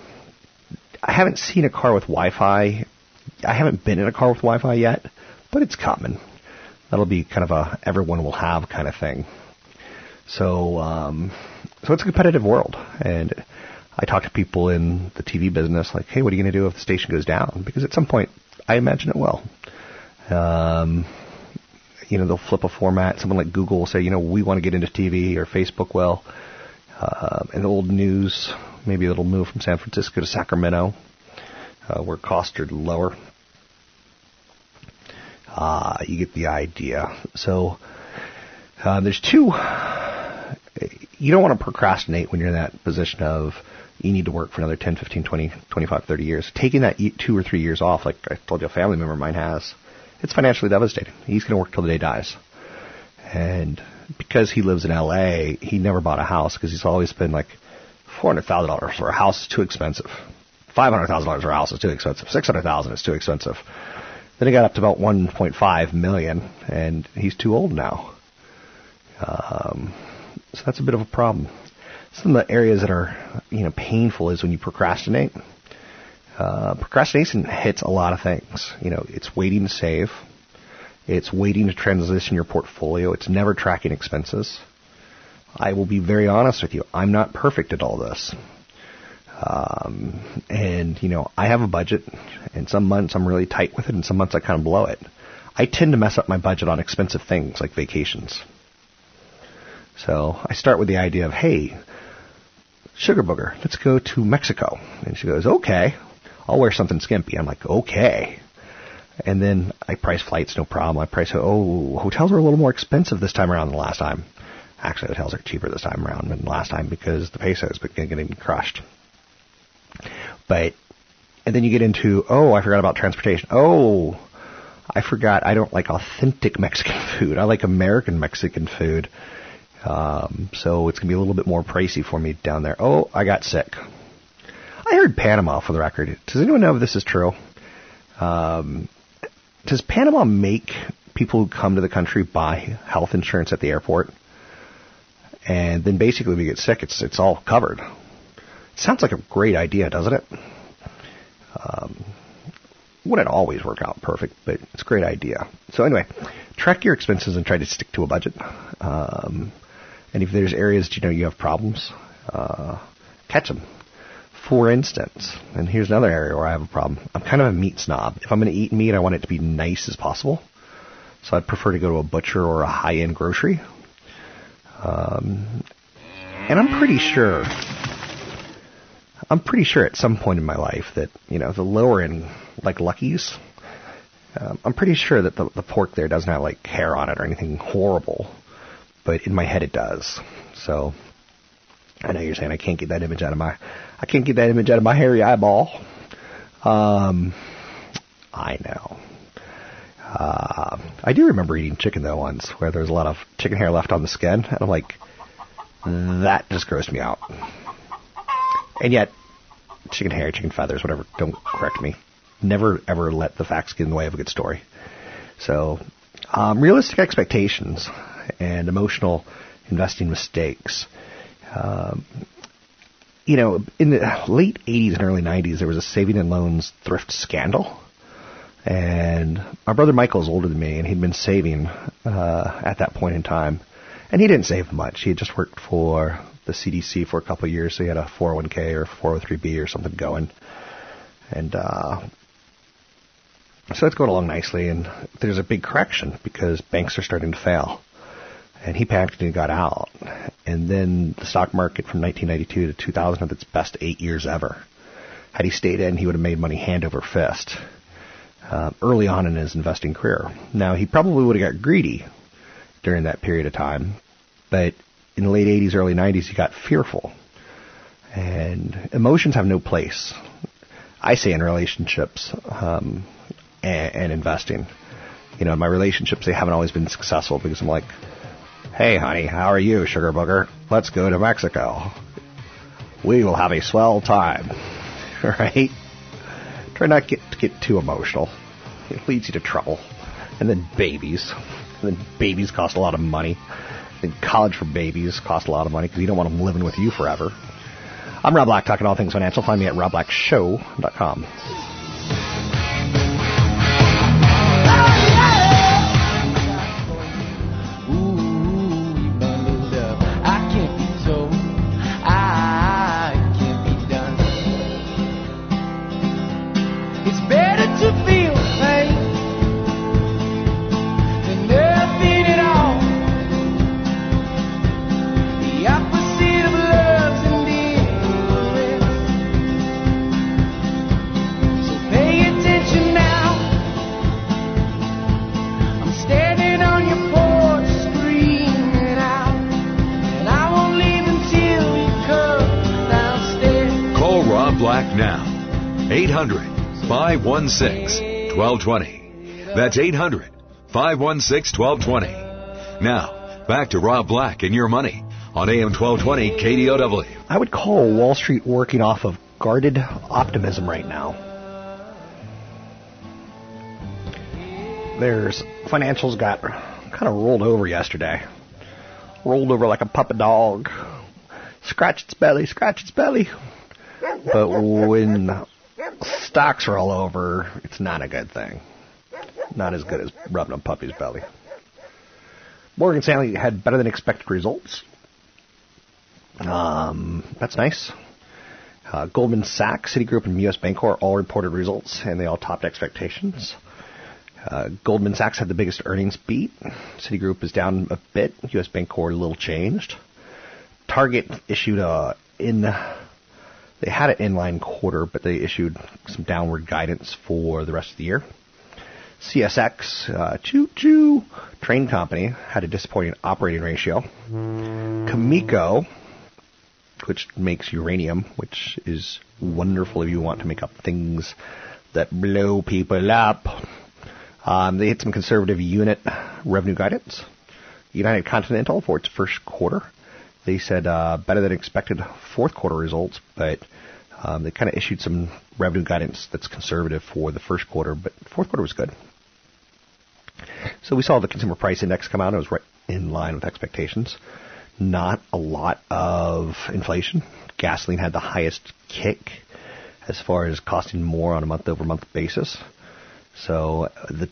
I 1.02 1.14
haven't 1.14 1.38
seen 1.38 1.66
a 1.66 1.70
car 1.70 1.94
with 1.94 2.04
Wi-Fi. 2.04 2.86
I 3.44 3.54
haven't 3.54 3.84
been 3.86 4.00
in 4.00 4.08
a 4.08 4.12
car 4.12 4.30
with 4.30 4.40
Wi-Fi 4.40 4.74
yet, 4.74 5.06
but 5.52 5.62
it's 5.62 5.76
coming. 5.76 6.20
That'll 6.90 7.06
be 7.06 7.24
kind 7.24 7.44
of 7.44 7.52
a 7.52 7.80
everyone 7.84 8.24
will 8.24 8.34
have 8.34 8.68
kind 8.68 8.88
of 8.88 8.96
thing. 8.96 9.26
So, 10.28 10.78
um, 10.78 11.32
so 11.84 11.94
it's 11.94 12.04
a 12.04 12.06
competitive 12.06 12.44
world, 12.44 12.76
and 13.00 13.34
I 14.02 14.06
talk 14.06 14.24
to 14.24 14.32
people 14.32 14.70
in 14.70 15.12
the 15.16 15.22
TV 15.22 15.54
business 15.54 15.94
like, 15.94 16.08
hey, 16.08 16.24
what 16.24 16.34
are 16.34 16.36
you 16.36 16.42
going 16.42 16.52
to 16.52 16.58
do 16.58 16.66
if 16.66 16.74
the 16.74 16.80
station 16.80 17.12
goes 17.12 17.24
down? 17.24 17.62
Because 17.64 17.84
at 17.84 17.94
some 17.94 18.08
point, 18.08 18.30
I 18.68 18.78
imagine 18.78 19.12
it 19.12 19.16
will. 19.16 19.44
Um, 20.28 21.06
you 22.10 22.18
know, 22.18 22.26
they'll 22.26 22.38
flip 22.40 22.64
a 22.64 22.70
format. 22.70 23.20
Someone 23.20 23.38
like 23.38 23.54
Google 23.54 23.78
will 23.80 23.86
say, 23.86 24.02
you 24.02 24.10
know, 24.10 24.20
we 24.20 24.42
want 24.42 24.58
to 24.58 24.62
get 24.62 24.74
into 24.74 24.88
TV, 24.88 25.38
or 25.38 25.46
Facebook 25.46 25.94
will. 25.94 26.24
Uh, 27.00 27.46
and 27.54 27.64
old 27.64 27.88
news, 27.88 28.52
maybe 28.88 29.06
it'll 29.06 29.24
move 29.24 29.48
from 29.48 29.62
San 29.62 29.78
Francisco 29.78 30.22
to 30.22 30.28
Sacramento, 30.28 30.94
uh, 31.88 32.02
where 32.02 32.18
costs 32.18 32.60
are 32.60 32.66
lower. 32.66 33.16
Uh, 35.48 35.98
you 36.08 36.18
get 36.18 36.34
the 36.34 36.48
idea. 36.48 37.16
So 37.36 37.78
uh, 38.84 39.00
there's 39.02 39.22
two. 39.22 39.52
You 41.20 41.32
don't 41.32 41.44
want 41.44 41.58
to 41.58 41.64
procrastinate 41.64 42.32
when 42.32 42.40
you're 42.40 42.50
in 42.50 42.56
that 42.56 42.84
position 42.84 43.22
of 43.22 43.54
you 44.04 44.12
need 44.12 44.26
to 44.26 44.32
work 44.32 44.52
for 44.52 44.62
another 44.62 44.76
10, 44.76 44.96
15, 44.96 45.24
20, 45.24 45.52
25, 45.70 46.04
30 46.06 46.24
years. 46.24 46.52
Taking 46.54 46.82
that 46.82 46.98
two 47.18 47.38
or 47.38 47.44
three 47.44 47.62
years 47.62 47.82
off, 47.82 48.06
like 48.06 48.18
I 48.30 48.38
told 48.48 48.62
you, 48.62 48.68
a 48.68 48.70
family 48.70 48.98
member 48.98 49.14
of 49.14 49.20
mine 49.20 49.36
has, 49.36 49.74
it's 50.22 50.34
financially 50.34 50.70
devastating. 50.70 51.14
He's 51.26 51.44
going 51.44 51.52
to 51.52 51.58
work 51.58 51.72
till 51.72 51.84
the 51.84 51.90
day 51.90 51.98
dies. 51.98 52.36
And 53.34 53.82
because 54.18 54.52
he 54.52 54.62
lives 54.62 54.86
in 54.86 54.92
LA, 54.92 55.56
he 55.62 55.78
never 55.78 56.02
bought 56.02 56.20
a 56.20 56.24
house 56.24 56.58
because 56.58 56.72
he's 56.72 56.86
always 56.86 57.14
been 57.14 57.32
like 57.32 57.48
$400,000 58.20 58.98
for 58.98 59.10
a 59.10 59.14
house 59.14 59.44
is 59.44 59.48
too 59.48 59.62
expensive. 59.62 60.08
$500,000 60.76 61.42
for 61.42 61.50
a 61.50 61.54
house 61.54 61.72
is 61.72 61.80
too 61.80 61.90
expensive. 61.90 62.30
600000 62.30 62.94
is 62.94 63.02
too 63.02 63.14
expensive. 63.14 63.58
Then 64.40 64.48
he 64.48 64.54
got 64.54 64.66
up 64.66 64.74
to 64.74 64.80
about 64.80 64.98
1.5 64.98 65.94
million, 65.94 66.50
and 66.68 67.08
he's 67.16 67.36
too 67.36 67.56
old 67.56 67.72
now. 67.72 68.16
Um, 69.20 69.94
so 70.54 70.64
that's 70.66 70.80
a 70.80 70.84
bit 70.84 70.96
of 70.96 71.02
a 71.02 71.06
problem. 71.06 71.48
Some 72.14 72.36
of 72.36 72.46
the 72.46 72.54
areas 72.54 72.82
that 72.82 72.90
are, 72.90 73.16
you 73.50 73.64
know, 73.64 73.72
painful 73.72 74.32
is 74.32 74.44
when 74.44 74.52
you 74.52 74.58
procrastinate. 74.58 75.32
Uh, 76.38 76.76
procrastination 76.76 77.46
hits 77.46 77.82
a 77.82 77.90
lot 77.90 78.14
of 78.14 78.22
things. 78.22 78.72
You 78.82 78.90
know, 78.90 79.06
it's 79.10 79.36
waiting 79.36 79.64
to 79.64 79.70
save. 79.70 80.12
It's 81.08 81.32
waiting 81.32 81.68
to 81.68 81.74
transition 81.74 82.36
your 82.36 82.44
portfolio. 82.44 83.14
It's 83.14 83.30
never 83.30 83.54
tracking 83.54 83.92
expenses. 83.92 84.60
I 85.56 85.74
will 85.74 85.86
be 85.86 86.00
very 86.00 86.28
honest 86.28 86.62
with 86.62 86.74
you. 86.74 86.84
I'm 86.94 87.12
not 87.12 87.34
perfect 87.34 87.74
at 87.74 87.82
all 87.82 87.98
this. 87.98 88.34
Um, 89.42 90.44
and 90.50 91.02
you 91.02 91.10
know, 91.10 91.32
I 91.36 91.48
have 91.48 91.62
a 91.62 91.68
budget, 91.68 92.04
and 92.54 92.70
some 92.70 92.86
months 92.86 93.16
I'm 93.16 93.28
really 93.28 93.48
tight 93.48 93.76
with 93.76 93.88
it, 93.88 93.96
and 93.96 94.06
some 94.06 94.18
months 94.18 94.36
I 94.36 94.40
kind 94.40 94.60
of 94.60 94.64
blow 94.64 94.86
it. 94.86 95.00
I 95.56 95.66
tend 95.66 95.92
to 95.94 95.98
mess 95.98 96.18
up 96.18 96.30
my 96.30 96.38
budget 96.38 96.70
on 96.70 96.80
expensive 96.80 97.24
things 97.24 97.60
like 97.60 97.74
vacations. 97.74 98.42
So 100.06 100.40
I 100.44 100.54
start 100.56 100.80
with 100.80 100.88
the 100.88 100.98
idea 100.98 101.28
of, 101.28 101.32
hey, 101.32 101.78
sugar 102.96 103.22
booger, 103.22 103.56
let's 103.60 103.76
go 103.76 104.00
to 104.00 104.26
Mexico. 104.26 104.80
And 105.06 105.16
she 105.16 105.28
goes, 105.28 105.46
okay, 105.46 105.96
I'll 106.48 106.60
wear 106.60 106.72
something 106.72 107.00
skimpy. 107.00 107.38
I'm 107.38 107.46
like, 107.46 107.66
okay. 107.66 108.40
And 109.26 109.42
then 109.42 109.74
I 109.88 109.96
price 109.96 110.24
flights, 110.24 110.58
no 110.58 110.66
problem. 110.66 110.98
I 110.98 111.06
price, 111.06 111.32
oh, 111.34 111.98
hotels 111.98 112.32
are 112.32 112.38
a 112.38 112.42
little 112.42 112.58
more 112.58 112.72
expensive 112.72 113.20
this 113.20 113.34
time 113.34 113.52
around 113.52 113.70
than 113.70 113.78
last 113.78 114.00
time. 114.00 114.24
Actually, 114.80 115.10
hotels 115.10 115.36
are 115.36 115.42
cheaper 115.46 115.70
this 115.70 115.84
time 115.84 116.04
around 116.06 116.30
than 116.30 116.46
last 116.46 116.72
time 116.72 116.90
because 116.90 117.30
the 117.30 117.38
peso 117.38 117.68
has 117.68 117.78
been 117.78 118.08
getting 118.08 118.30
crushed. 118.30 118.82
But, 120.48 120.74
and 121.46 121.54
then 121.54 121.64
you 121.64 121.70
get 121.70 121.84
into, 121.84 122.26
oh, 122.28 122.54
I 122.54 122.64
forgot 122.64 122.80
about 122.80 122.96
transportation. 122.96 123.50
Oh, 123.52 124.20
I 124.90 125.02
forgot 125.02 125.46
I 125.46 125.54
don't 125.54 125.72
like 125.72 125.92
authentic 125.92 126.58
Mexican 126.58 127.00
food. 127.20 127.38
I 127.38 127.44
like 127.44 127.64
American 127.64 128.20
Mexican 128.20 128.68
food. 128.68 129.08
Um, 129.84 130.50
so 130.54 130.90
it's 130.90 131.00
going 131.00 131.08
to 131.08 131.12
be 131.12 131.16
a 131.16 131.20
little 131.20 131.34
bit 131.34 131.48
more 131.48 131.64
pricey 131.64 132.04
for 132.04 132.20
me 132.20 132.38
down 132.44 132.64
there. 132.64 132.76
Oh, 132.80 133.10
I 133.14 133.24
got 133.24 133.44
sick. 133.44 133.76
I 134.86 134.96
heard 134.96 135.16
Panama 135.16 135.60
for 135.60 135.74
the 135.74 135.80
record. 135.80 136.20
Does 136.28 136.42
anyone 136.42 136.62
know 136.62 136.76
if 136.76 136.82
this 136.82 136.96
is 136.96 137.04
true? 137.04 137.32
Um, 138.20 138.90
does 139.66 139.82
Panama 139.82 140.26
make 140.26 140.72
people 141.16 141.44
who 141.44 141.50
come 141.50 141.76
to 141.76 141.82
the 141.82 141.90
country 141.90 142.24
buy 142.24 142.78
health 142.86 143.14
insurance 143.14 143.54
at 143.54 143.60
the 143.60 143.70
airport? 143.70 144.10
And 145.48 145.84
then 145.84 145.98
basically, 145.98 146.34
if 146.34 146.40
you 146.40 146.46
get 146.46 146.58
sick, 146.58 146.84
it's 146.84 147.02
it's 147.02 147.20
all 147.20 147.42
covered. 147.48 147.80
It 147.80 148.80
sounds 148.80 149.02
like 149.02 149.12
a 149.12 149.22
great 149.30 149.56
idea, 149.56 149.90
doesn't 149.90 150.14
it? 150.14 150.24
Um, 151.56 152.06
wouldn't 153.06 153.28
always 153.28 153.64
work 153.64 153.82
out 153.82 154.00
perfect, 154.02 154.34
but 154.46 154.60
it's 154.74 154.84
a 154.84 154.86
great 154.86 155.04
idea. 155.04 155.48
So 155.74 155.84
anyway, 155.84 156.06
track 156.58 156.86
your 156.86 156.94
expenses 156.94 157.36
and 157.36 157.46
try 157.46 157.58
to 157.58 157.66
stick 157.66 157.92
to 157.94 158.04
a 158.04 158.08
budget. 158.08 158.34
Um, 158.80 159.52
and 160.14 160.24
if 160.24 160.32
there's 160.32 160.54
areas 160.54 160.90
you 160.96 161.02
know 161.02 161.10
you 161.10 161.26
have 161.26 161.38
problems, 161.38 161.92
uh, 162.30 162.80
catch 163.28 163.48
them. 163.48 163.62
For 164.48 164.72
instance, 164.72 165.34
and 165.56 165.70
here's 165.70 165.90
another 165.90 166.10
area 166.10 166.36
where 166.36 166.48
I 166.48 166.52
have 166.52 166.64
a 166.64 166.68
problem. 166.68 167.00
I'm 167.14 167.22
kind 167.22 167.42
of 167.42 167.48
a 167.48 167.54
meat 167.54 167.80
snob. 167.80 168.18
If 168.22 168.32
I'm 168.32 168.40
going 168.40 168.52
to 168.52 168.58
eat 168.58 168.72
meat, 168.72 168.94
I 168.94 169.00
want 169.00 169.16
it 169.16 169.22
to 169.22 169.28
be 169.28 169.40
nice 169.40 169.88
as 169.88 169.96
possible. 169.96 170.42
So 171.24 171.38
I'd 171.38 171.48
prefer 171.48 171.74
to 171.74 171.80
go 171.80 171.90
to 171.90 171.98
a 171.98 172.04
butcher 172.04 172.44
or 172.44 172.64
a 172.64 172.68
high-end 172.68 173.16
grocery. 173.16 173.62
Um, 174.84 175.64
and 176.50 176.60
I'm 176.60 176.80
pretty 176.80 176.98
sure, 176.98 177.44
I'm 179.30 179.40
pretty 179.40 179.64
sure 179.64 179.86
at 179.86 179.96
some 179.96 180.18
point 180.18 180.40
in 180.40 180.46
my 180.46 180.56
life 180.56 180.86
that 180.96 181.10
you 181.30 181.38
know 181.38 181.54
the 181.54 181.62
lower 181.62 182.02
end, 182.02 182.26
like 182.64 182.80
Lucky's, 182.80 183.38
um, 184.36 184.58
I'm 184.66 184.74
pretty 184.74 184.96
sure 184.96 185.22
that 185.22 185.36
the, 185.36 185.50
the 185.56 185.62
pork 185.62 185.94
there 185.94 186.08
doesn't 186.08 186.30
have 186.30 186.42
like 186.42 186.66
hair 186.66 186.96
on 186.96 187.10
it 187.10 187.20
or 187.20 187.26
anything 187.26 187.58
horrible 187.58 188.30
but 189.04 189.26
in 189.28 189.34
my 189.34 189.46
head 189.46 189.64
it 189.64 189.72
does. 189.72 190.20
So 190.56 190.94
I 192.02 192.14
know 192.14 192.20
you're 192.20 192.36
saying 192.36 192.52
I 192.52 192.58
can't 192.58 192.80
get 192.80 192.90
that 192.90 193.04
image 193.04 193.22
out 193.22 193.32
of 193.32 193.38
my 193.38 193.58
I 194.00 194.06
can't 194.06 194.26
get 194.26 194.38
that 194.38 194.50
image 194.50 194.70
out 194.70 194.78
of 194.78 194.84
my 194.84 194.96
hairy 194.96 195.22
eyeball. 195.22 195.70
Um, 196.64 197.34
I 198.34 198.58
know. 198.64 198.98
Uh, 200.00 200.78
I 201.04 201.14
do 201.14 201.28
remember 201.28 201.56
eating 201.56 201.78
chicken 201.78 202.04
though 202.04 202.18
once, 202.18 202.50
where 202.58 202.72
there 202.72 202.82
was 202.82 202.90
a 202.90 202.94
lot 202.94 203.08
of 203.08 203.18
chicken 203.38 203.58
hair 203.58 203.72
left 203.72 203.92
on 203.92 204.02
the 204.02 204.08
skin, 204.08 204.44
and 204.44 204.58
I'm 204.60 204.70
like, 204.70 204.96
that 205.86 206.46
just 206.50 206.68
grossed 206.68 206.92
me 206.92 207.00
out. 207.00 207.20
And 208.82 208.92
yet, 208.92 209.12
chicken 209.92 210.12
hair, 210.12 210.32
chicken 210.32 210.52
feathers, 210.52 210.84
whatever. 210.84 211.06
Don't 211.18 211.36
correct 211.44 211.82
me. 211.82 211.96
Never 212.42 212.82
ever 212.88 213.12
let 213.12 213.38
the 213.38 213.46
facts 213.46 213.74
get 213.74 213.84
in 213.84 213.90
the 213.90 213.96
way 213.96 214.08
of 214.08 214.14
a 214.14 214.18
good 214.18 214.30
story. 214.30 214.64
So, 215.40 215.80
um, 216.32 216.60
realistic 216.62 217.00
expectations 217.00 217.88
and 218.40 218.68
emotional 218.68 219.26
investing 219.70 220.10
mistakes. 220.10 220.86
Um, 221.54 222.06
you 223.26 223.38
know, 223.38 223.64
in 223.80 223.92
the 223.92 224.24
late 224.28 224.60
80s 224.68 224.94
and 224.94 225.04
early 225.04 225.22
90s, 225.22 225.60
there 225.60 225.68
was 225.68 225.78
a 225.78 225.82
saving 225.82 226.18
and 226.18 226.30
loans 226.30 226.72
thrift 226.84 227.12
scandal. 227.12 227.78
And 228.66 229.40
my 229.66 229.74
brother 229.74 229.94
Michael 229.94 230.22
is 230.22 230.30
older 230.30 230.48
than 230.48 230.60
me, 230.60 230.78
and 230.78 230.88
he'd 230.88 231.02
been 231.02 231.14
saving 231.14 231.68
uh, 231.68 232.62
at 232.64 232.80
that 232.80 232.94
point 232.94 233.16
in 233.16 233.24
time. 233.24 233.60
And 234.12 234.22
he 234.22 234.28
didn't 234.28 234.46
save 234.46 234.72
much. 234.72 235.02
He 235.02 235.10
had 235.10 235.18
just 235.18 235.38
worked 235.38 235.60
for 235.60 236.20
the 236.46 236.54
CDC 236.54 237.08
for 237.08 237.18
a 237.18 237.22
couple 237.22 237.46
of 237.46 237.52
years, 237.52 237.76
so 237.76 237.84
he 237.84 237.88
had 237.88 237.98
a 237.98 238.12
401k 238.20 238.74
or 238.74 238.86
403b 238.86 239.64
or 239.64 239.68
something 239.68 239.94
going. 239.96 240.30
And 241.32 241.56
uh, 241.56 242.02
so 243.74 243.86
it's 243.86 243.96
going 243.96 244.10
along 244.10 244.28
nicely, 244.28 244.68
and 244.68 244.90
there's 245.22 245.38
a 245.38 245.44
big 245.44 245.64
correction 245.64 246.20
because 246.24 246.62
banks 246.62 247.00
are 247.00 247.04
starting 247.04 247.32
to 247.32 247.38
fail 247.38 247.82
and 248.64 248.76
he 248.76 248.86
panicked 248.86 249.22
and 249.22 249.34
got 249.34 249.50
out. 249.50 249.90
And 250.46 250.70
then 250.70 251.16
the 251.18 251.26
stock 251.26 251.54
market 251.54 251.86
from 251.86 252.02
1992 252.02 252.74
to 252.74 252.86
2000 252.86 253.20
had 253.20 253.32
its 253.32 253.44
best 253.44 253.78
eight 253.82 254.02
years 254.02 254.26
ever. 254.26 254.62
Had 255.34 255.46
he 255.46 255.52
stayed 255.52 255.80
in, 255.80 255.98
he 255.98 256.06
would 256.06 256.16
have 256.16 256.22
made 256.22 256.40
money 256.40 256.58
hand 256.58 256.86
over 256.86 257.02
fist 257.02 257.56
uh, 258.44 258.72
early 258.82 259.08
on 259.08 259.26
in 259.26 259.36
his 259.36 259.56
investing 259.56 259.94
career. 259.94 260.30
Now, 260.54 260.76
he 260.76 260.86
probably 260.86 261.24
would 261.24 261.40
have 261.40 261.54
got 261.54 261.62
greedy 261.62 262.06
during 262.84 263.04
that 263.04 263.22
period 263.22 263.46
of 263.46 263.54
time, 263.54 263.96
but 264.50 264.74
in 265.16 265.24
the 265.24 265.30
late 265.30 265.48
80s, 265.48 265.76
early 265.76 265.94
90s, 265.94 266.26
he 266.26 266.36
got 266.36 266.54
fearful. 266.54 267.12
And 268.14 268.90
emotions 268.92 269.36
have 269.36 269.46
no 269.46 269.60
place, 269.60 270.14
I 271.02 271.16
say, 271.16 271.32
in 271.32 271.42
relationships 271.42 272.36
um, 272.50 273.06
and, 273.64 273.96
and 273.96 274.12
investing. 274.12 274.66
You 275.40 275.46
know, 275.46 275.54
in 275.54 275.60
my 275.60 275.68
relationships, 275.68 276.26
they 276.26 276.34
haven't 276.34 276.54
always 276.54 276.72
been 276.72 276.88
successful 276.90 277.40
because 277.40 277.62
I'm 277.62 277.68
like, 277.68 277.86
Hey, 278.82 278.98
honey, 278.98 279.28
how 279.28 279.50
are 279.52 279.60
you, 279.60 279.86
sugar 279.86 280.12
booger? 280.12 280.48
Let's 280.72 280.90
go 280.90 281.08
to 281.08 281.20
Mexico. 281.20 281.92
We 283.04 283.24
will 283.24 283.36
have 283.36 283.52
a 283.52 283.62
swell 283.62 284.02
time. 284.02 284.50
Right? 285.24 285.70
Try 286.74 286.88
not 286.88 287.08
get, 287.08 287.20
to 287.32 287.38
get 287.38 287.62
too 287.62 287.78
emotional. 287.78 288.28
It 288.90 289.08
leads 289.08 289.28
you 289.28 289.34
to 289.34 289.40
trouble. 289.40 289.78
And 290.40 290.50
then 290.50 290.68
babies. 290.76 291.32
And 291.84 291.96
then 291.96 292.06
babies 292.18 292.50
cost 292.50 292.76
a 292.76 292.80
lot 292.80 292.96
of 292.96 293.00
money. 293.00 293.38
And 294.02 294.16
college 294.20 294.56
for 294.56 294.66
babies 294.66 295.20
costs 295.20 295.48
a 295.48 295.52
lot 295.52 295.68
of 295.68 295.72
money 295.72 295.90
because 295.90 296.02
you 296.02 296.08
don't 296.08 296.18
want 296.18 296.32
them 296.32 296.42
living 296.42 296.64
with 296.64 296.80
you 296.80 296.90
forever. 296.90 297.30
I'm 298.24 298.36
Rob 298.36 298.48
Black, 298.48 298.66
talking 298.66 298.88
all 298.88 298.96
things 298.96 299.14
financial. 299.14 299.44
Find 299.44 299.60
me 299.60 299.68
at 299.68 299.76
robblackshow.com. 299.76 301.71
516 347.52 348.38
1220. 348.38 349.54
That's 349.56 349.78
800 349.78 350.32
516 350.70 351.60
1220. 351.60 352.82
Now, 352.82 353.46
back 353.46 353.72
to 353.72 353.80
Rob 353.80 354.08
Black 354.08 354.44
and 354.44 354.56
your 354.56 354.70
money 354.70 355.04
on 355.36 355.50
AM 355.50 355.74
1220 355.74 356.38
KDOW. 356.38 357.06
I 357.28 357.38
would 357.38 357.52
call 357.52 357.94
Wall 357.94 358.16
Street 358.16 358.48
working 358.48 358.82
off 358.82 359.04
of 359.04 359.18
guarded 359.38 359.78
optimism 359.78 360.70
right 360.70 360.88
now. 360.88 361.12
There's 365.02 365.44
financials 365.66 366.18
got 366.18 366.42
kind 366.42 367.08
of 367.08 367.16
rolled 367.16 367.42
over 367.42 367.68
yesterday. 367.68 368.24
Rolled 369.26 369.52
over 369.52 369.68
like 369.68 369.82
a 369.82 369.88
puppy 369.88 370.18
dog. 370.18 370.70
Scratch 371.64 372.04
its 372.04 372.14
belly, 372.14 372.46
scratch 372.46 372.84
its 372.84 372.92
belly. 372.92 373.28
But 374.00 374.48
when 374.48 375.46
stocks 376.32 376.70
are 376.70 376.78
all 376.78 376.92
over, 376.92 377.52
it's 377.66 377.82
not 377.82 378.02
a 378.02 378.08
good 378.08 378.32
thing. 378.32 378.62
Not 379.54 379.74
as 379.74 379.84
good 379.84 380.00
as 380.00 380.12
rubbing 380.32 380.54
a 380.54 380.58
puppy's 380.58 380.94
belly. 380.98 381.22
Morgan 382.78 383.02
Stanley 383.02 383.36
had 383.36 383.66
better 383.66 383.78
than 383.78 383.86
expected 383.86 384.32
results. 384.32 384.82
Um, 386.40 387.26
that's 387.38 387.58
nice. 387.58 387.92
Uh, 388.90 389.08
Goldman 389.08 389.44
Sachs, 389.44 389.94
Citigroup, 389.94 390.24
and 390.24 390.42
U.S. 390.44 390.56
Bancorp 390.56 391.00
all 391.02 391.18
reported 391.18 391.50
results, 391.50 392.02
and 392.06 392.18
they 392.18 392.26
all 392.26 392.38
topped 392.38 392.64
expectations. 392.64 393.54
Uh, 394.46 394.70
Goldman 394.86 395.16
Sachs 395.16 395.38
had 395.38 395.50
the 395.50 395.54
biggest 395.54 395.82
earnings 395.86 396.16
beat. 396.16 396.52
Citigroup 396.98 397.44
is 397.44 397.52
down 397.52 397.88
a 397.92 398.00
bit. 398.14 398.34
U.S. 398.52 398.70
Bancorp 398.70 399.12
a 399.12 399.16
little 399.16 399.36
changed. 399.36 399.96
Target 400.88 401.30
issued 401.50 401.80
a 401.80 402.16
in. 402.40 402.64
They 403.82 403.90
had 403.90 404.12
an 404.12 404.18
inline 404.18 404.62
quarter, 404.62 405.06
but 405.06 405.24
they 405.24 405.38
issued 405.38 405.76
some 406.08 406.24
downward 406.24 406.68
guidance 406.68 407.18
for 407.28 407.66
the 407.66 407.74
rest 407.74 407.92
of 407.92 407.98
the 407.98 408.04
year. 408.04 408.24
CSX, 409.22 410.10
uh, 410.10 410.38
choo 410.38 410.70
choo, 410.76 411.24
train 411.62 411.88
company 411.88 412.28
had 412.28 412.64
a 412.64 412.68
disappointing 412.68 413.16
operating 413.24 413.62
ratio. 413.62 414.04
Cameco, 414.32 415.86
which 417.06 417.28
makes 417.36 417.74
uranium, 417.74 418.26
which 418.36 418.80
is 418.86 419.20
wonderful 419.40 420.04
if 420.04 420.10
you 420.10 420.22
want 420.22 420.40
to 420.42 420.48
make 420.48 420.64
up 420.64 420.72
things 420.84 421.34
that 421.94 422.10
blow 422.12 422.62
people 422.62 423.12
up. 423.12 423.46
Um, 424.46 424.78
they 424.78 424.88
hit 424.88 425.02
some 425.02 425.12
conservative 425.12 425.60
unit 425.60 426.00
revenue 426.46 426.76
guidance. 426.76 427.24
United 427.94 428.26
Continental 428.26 428.82
for 428.82 428.98
its 428.98 429.08
first 429.08 429.44
quarter, 429.46 429.84
they 430.46 430.58
said 430.58 430.88
uh, 430.88 431.18
better 431.26 431.42
than 431.42 431.52
expected 431.52 432.00
fourth 432.36 432.54
quarter 432.54 432.76
results, 432.76 433.20
but 433.36 433.60
um, 434.24 434.44
they 434.44 434.52
kind 434.52 434.70
of 434.70 434.76
issued 434.76 435.02
some 435.02 435.30
revenue 435.58 435.84
guidance 435.84 436.28
that's 436.32 436.48
conservative 436.48 437.04
for 437.04 437.32
the 437.32 437.40
first 437.40 437.70
quarter, 437.70 437.96
but 437.96 438.14
fourth 438.34 438.50
quarter 438.50 438.62
was 438.62 438.74
good. 438.74 438.92
So 440.84 440.96
we 440.96 441.04
saw 441.04 441.20
the 441.20 441.28
consumer 441.28 441.56
price 441.56 441.84
index 441.84 442.08
come 442.08 442.22
out. 442.22 442.34
It 442.34 442.38
was 442.38 442.52
right 442.52 442.62
in 442.88 443.12
line 443.12 443.36
with 443.36 443.46
expectations. 443.46 444.18
Not 444.80 445.22
a 445.32 445.38
lot 445.38 445.80
of 445.90 446.56
inflation. 446.74 447.24
Gasoline 447.58 448.00
had 448.00 448.14
the 448.14 448.20
highest 448.20 448.74
kick 448.88 449.32
as 450.08 450.20
far 450.20 450.46
as 450.46 450.60
costing 450.60 451.04
more 451.04 451.36
on 451.36 451.44
a 451.44 451.46
month 451.46 451.70
over 451.70 451.84
month 451.84 452.06
basis. 452.14 452.58
So 453.36 453.90
the 454.10 454.30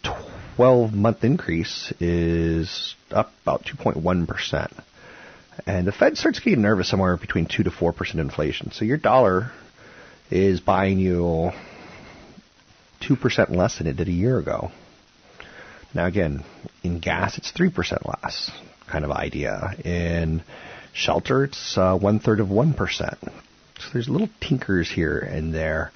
12 0.57 0.93
month 0.93 1.23
increase 1.23 1.93
is 1.99 2.95
up 3.11 3.31
about 3.43 3.65
2.1%. 3.65 4.71
And 5.65 5.87
the 5.87 5.91
Fed 5.91 6.17
starts 6.17 6.39
getting 6.39 6.61
nervous 6.61 6.89
somewhere 6.89 7.17
between 7.17 7.45
2 7.45 7.63
to 7.63 7.69
4% 7.69 8.15
inflation. 8.15 8.71
So 8.71 8.85
your 8.85 8.97
dollar 8.97 9.51
is 10.29 10.59
buying 10.59 10.99
you 10.99 11.51
2% 13.01 13.49
less 13.49 13.77
than 13.77 13.87
it 13.87 13.97
did 13.97 14.07
a 14.07 14.11
year 14.13 14.37
ago. 14.37 14.71
Now 15.93 16.05
again, 16.05 16.43
in 16.83 16.99
gas 16.99 17.37
it's 17.37 17.51
3% 17.51 18.05
less 18.05 18.51
kind 18.87 19.05
of 19.05 19.11
idea. 19.11 19.75
In 19.83 20.43
shelter 20.93 21.45
it's 21.45 21.77
uh, 21.77 21.97
one 21.97 22.19
third 22.19 22.39
of 22.39 22.47
1%. 22.47 22.77
So 23.79 23.89
there's 23.93 24.09
little 24.09 24.29
tinkers 24.41 24.89
here 24.89 25.17
and 25.17 25.53
there 25.53 25.91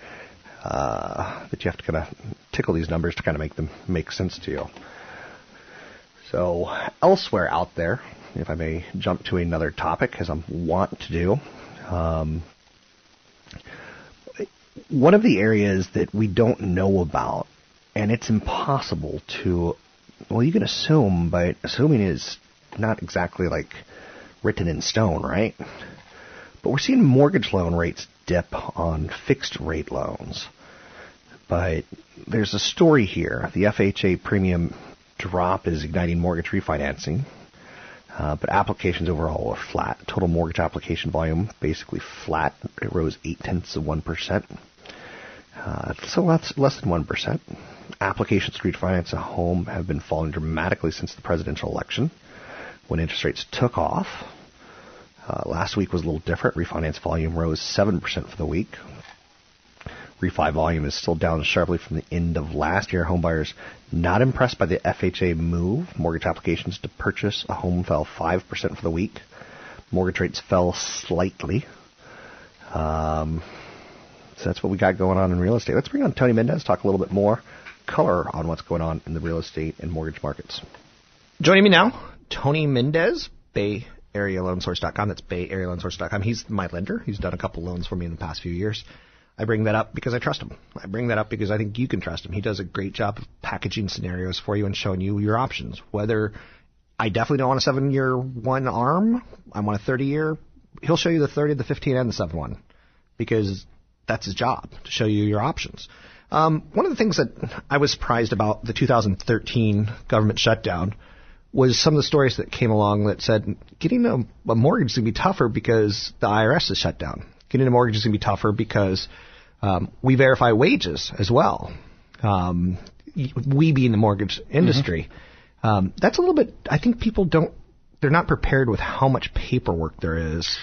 uh, 0.63 1.47
that 1.49 1.63
you 1.63 1.69
have 1.69 1.77
to 1.77 1.91
kind 1.91 2.07
of 2.07 2.15
tickle 2.53 2.73
these 2.73 2.89
numbers 2.89 3.15
to 3.15 3.23
kind 3.23 3.35
of 3.35 3.39
make 3.39 3.55
them 3.55 3.69
make 3.87 4.11
sense 4.11 4.39
to 4.39 4.51
you. 4.51 4.65
So 6.33 6.75
elsewhere 6.99 7.47
out 7.47 7.75
there, 7.75 8.01
if 8.33 8.49
I 8.49 8.55
may 8.55 8.83
jump 8.97 9.23
to 9.25 9.37
another 9.37 9.69
topic, 9.69 10.15
as 10.19 10.31
I 10.31 10.43
want 10.49 10.99
to 11.01 11.11
do, 11.11 11.37
um, 11.85 12.41
one 14.89 15.13
of 15.13 15.21
the 15.21 15.39
areas 15.39 15.87
that 15.93 16.11
we 16.11 16.25
don't 16.25 16.59
know 16.59 17.01
about, 17.01 17.45
and 17.93 18.11
it's 18.11 18.31
impossible 18.31 19.21
to, 19.43 19.75
well, 20.27 20.41
you 20.41 20.51
can 20.51 20.63
assume, 20.63 21.29
but 21.29 21.55
assuming 21.63 22.01
is 22.01 22.37
not 22.79 23.03
exactly 23.03 23.47
like 23.47 23.71
written 24.41 24.67
in 24.67 24.81
stone, 24.81 25.21
right? 25.21 25.53
But 26.63 26.71
we're 26.71 26.79
seeing 26.79 27.03
mortgage 27.03 27.53
loan 27.53 27.75
rates 27.75 28.07
dip 28.25 28.47
on 28.75 29.11
fixed 29.27 29.59
rate 29.59 29.91
loans. 29.91 30.47
But 31.47 31.83
there's 32.25 32.55
a 32.55 32.59
story 32.59 33.05
here. 33.05 33.51
The 33.53 33.65
FHA 33.65 34.23
premium 34.23 34.73
drop 35.29 35.67
is 35.67 35.83
igniting 35.83 36.19
mortgage 36.19 36.51
refinancing. 36.51 37.21
Uh, 38.15 38.35
but 38.35 38.49
applications 38.49 39.09
overall 39.09 39.49
are 39.49 39.71
flat. 39.71 39.97
Total 40.07 40.27
mortgage 40.27 40.59
application 40.59 41.09
volume 41.09 41.49
basically 41.59 41.99
flat. 42.25 42.53
It 42.81 42.93
rose 42.93 43.17
eight 43.25 43.39
tenths 43.39 43.75
of 43.75 43.85
one 43.85 44.01
percent. 44.01 44.45
Uh, 45.55 45.93
so 46.07 46.27
that's 46.27 46.57
less 46.57 46.79
than 46.79 46.89
one 46.89 47.05
percent. 47.05 47.41
Applications 47.99 48.57
to 48.57 48.61
refinance 48.61 49.13
a 49.13 49.17
home 49.17 49.65
have 49.65 49.87
been 49.87 49.99
falling 49.99 50.31
dramatically 50.31 50.91
since 50.91 51.15
the 51.15 51.21
presidential 51.21 51.71
election, 51.71 52.11
when 52.87 52.99
interest 52.99 53.23
rates 53.23 53.45
took 53.51 53.77
off. 53.77 54.07
Uh, 55.27 55.43
last 55.45 55.77
week 55.77 55.91
was 55.93 56.03
a 56.03 56.05
little 56.05 56.19
different. 56.19 56.55
Refinance 56.55 57.01
volume 57.01 57.35
rose 57.35 57.61
seven 57.61 57.99
percent 57.99 58.29
for 58.29 58.37
the 58.37 58.45
week. 58.45 58.69
Refi 60.23 60.53
volume 60.53 60.85
is 60.85 60.95
still 60.95 61.15
down 61.15 61.43
sharply 61.43 61.77
from 61.77 61.97
the 61.97 62.05
end 62.11 62.37
of 62.37 62.53
last 62.53 62.93
year. 62.93 63.05
Homebuyers 63.05 63.53
not 63.91 64.21
impressed 64.21 64.57
by 64.57 64.65
the 64.65 64.79
FHA 64.79 65.35
move. 65.35 65.87
Mortgage 65.97 66.25
applications 66.25 66.79
to 66.79 66.89
purchase 66.89 67.45
a 67.49 67.53
home 67.53 67.83
fell 67.83 68.05
5% 68.05 68.41
for 68.75 68.81
the 68.81 68.89
week. 68.89 69.19
Mortgage 69.91 70.19
rates 70.19 70.41
fell 70.49 70.73
slightly. 70.73 71.65
Um, 72.73 73.43
so 74.37 74.45
that's 74.45 74.63
what 74.63 74.71
we 74.71 74.77
got 74.77 74.97
going 74.97 75.17
on 75.17 75.31
in 75.31 75.39
real 75.39 75.55
estate. 75.55 75.75
Let's 75.75 75.89
bring 75.89 76.03
on 76.03 76.13
Tony 76.13 76.33
Mendez, 76.33 76.63
talk 76.63 76.83
a 76.83 76.87
little 76.87 76.99
bit 76.99 77.11
more 77.11 77.41
color 77.85 78.25
on 78.33 78.47
what's 78.47 78.61
going 78.61 78.81
on 78.81 79.01
in 79.05 79.13
the 79.13 79.19
real 79.19 79.39
estate 79.39 79.75
and 79.79 79.91
mortgage 79.91 80.23
markets. 80.23 80.61
Joining 81.41 81.65
me 81.65 81.69
now, 81.69 82.11
Tony 82.29 82.65
Mendez, 82.65 83.29
Bay 83.53 83.87
AreaLoanSource.com. 84.15 85.09
That's 85.09 85.21
BayAreaLoanSource.com. 85.21 86.21
He's 86.21 86.45
my 86.49 86.67
lender. 86.67 86.99
He's 87.05 87.17
done 87.17 87.33
a 87.33 87.37
couple 87.37 87.63
loans 87.63 87.87
for 87.87 87.95
me 87.95 88.05
in 88.05 88.11
the 88.11 88.17
past 88.17 88.41
few 88.41 88.51
years. 88.51 88.83
I 89.37 89.45
bring 89.45 89.63
that 89.63 89.75
up 89.75 89.95
because 89.95 90.13
I 90.13 90.19
trust 90.19 90.41
him. 90.41 90.55
I 90.75 90.85
bring 90.87 91.07
that 91.07 91.17
up 91.17 91.29
because 91.29 91.49
I 91.49 91.57
think 91.57 91.77
you 91.79 91.87
can 91.87 92.01
trust 92.01 92.25
him. 92.25 92.33
He 92.33 92.41
does 92.41 92.59
a 92.59 92.63
great 92.63 92.93
job 92.93 93.17
of 93.17 93.25
packaging 93.41 93.89
scenarios 93.89 94.39
for 94.39 94.55
you 94.55 94.65
and 94.65 94.75
showing 94.75 95.01
you 95.01 95.17
your 95.19 95.37
options. 95.37 95.81
Whether 95.91 96.33
I 96.99 97.09
definitely 97.09 97.39
don't 97.39 97.47
want 97.47 97.57
a 97.57 97.61
seven 97.61 97.91
year 97.91 98.15
one 98.17 98.67
arm, 98.67 99.23
I 99.51 99.61
want 99.61 99.81
a 99.81 99.83
30 99.83 100.05
year, 100.05 100.37
he'll 100.83 100.97
show 100.97 101.09
you 101.09 101.19
the 101.19 101.27
30, 101.27 101.55
the 101.55 101.63
15, 101.63 101.97
and 101.97 102.09
the 102.09 102.13
7 102.13 102.37
one 102.37 102.61
because 103.17 103.65
that's 104.07 104.25
his 104.25 104.35
job 104.35 104.69
to 104.83 104.91
show 104.91 105.05
you 105.05 105.23
your 105.23 105.41
options. 105.41 105.87
Um, 106.31 106.63
one 106.73 106.85
of 106.85 106.91
the 106.91 106.95
things 106.95 107.17
that 107.17 107.63
I 107.69 107.77
was 107.77 107.91
surprised 107.91 108.33
about 108.33 108.63
the 108.63 108.73
2013 108.73 109.91
government 110.07 110.39
shutdown 110.39 110.95
was 111.51 111.79
some 111.79 111.93
of 111.93 111.97
the 111.97 112.03
stories 112.03 112.37
that 112.37 112.51
came 112.51 112.71
along 112.71 113.05
that 113.05 113.21
said 113.21 113.55
getting 113.79 114.05
a, 114.05 114.51
a 114.51 114.55
mortgage 114.55 114.91
is 114.91 114.97
going 114.97 115.05
to 115.05 115.11
be 115.11 115.17
tougher 115.19 115.47
because 115.47 116.11
the 116.19 116.27
IRS 116.27 116.71
is 116.71 116.77
shut 116.77 116.97
down 116.97 117.25
getting 117.53 117.67
a 117.67 117.71
mortgage 117.71 117.95
is 117.95 118.03
going 118.03 118.11
to 118.11 118.19
be 118.19 118.23
tougher 118.23 118.51
because 118.51 119.07
um, 119.61 119.89
we 120.01 120.15
verify 120.15 120.51
wages 120.51 121.13
as 121.17 121.31
well. 121.31 121.71
Um, 122.21 122.77
we 123.47 123.71
being 123.71 123.91
the 123.91 123.97
mortgage 123.97 124.41
industry, 124.49 125.09
mm-hmm. 125.63 125.67
um, 125.67 125.93
that's 126.01 126.17
a 126.17 126.21
little 126.21 126.35
bit. 126.35 126.53
I 126.69 126.79
think 126.79 126.99
people 126.99 127.23
don't. 127.23 127.53
They're 128.01 128.09
not 128.09 128.27
prepared 128.27 128.69
with 128.69 128.81
how 128.81 129.07
much 129.07 129.33
paperwork 129.33 130.01
there 130.01 130.37
is. 130.37 130.57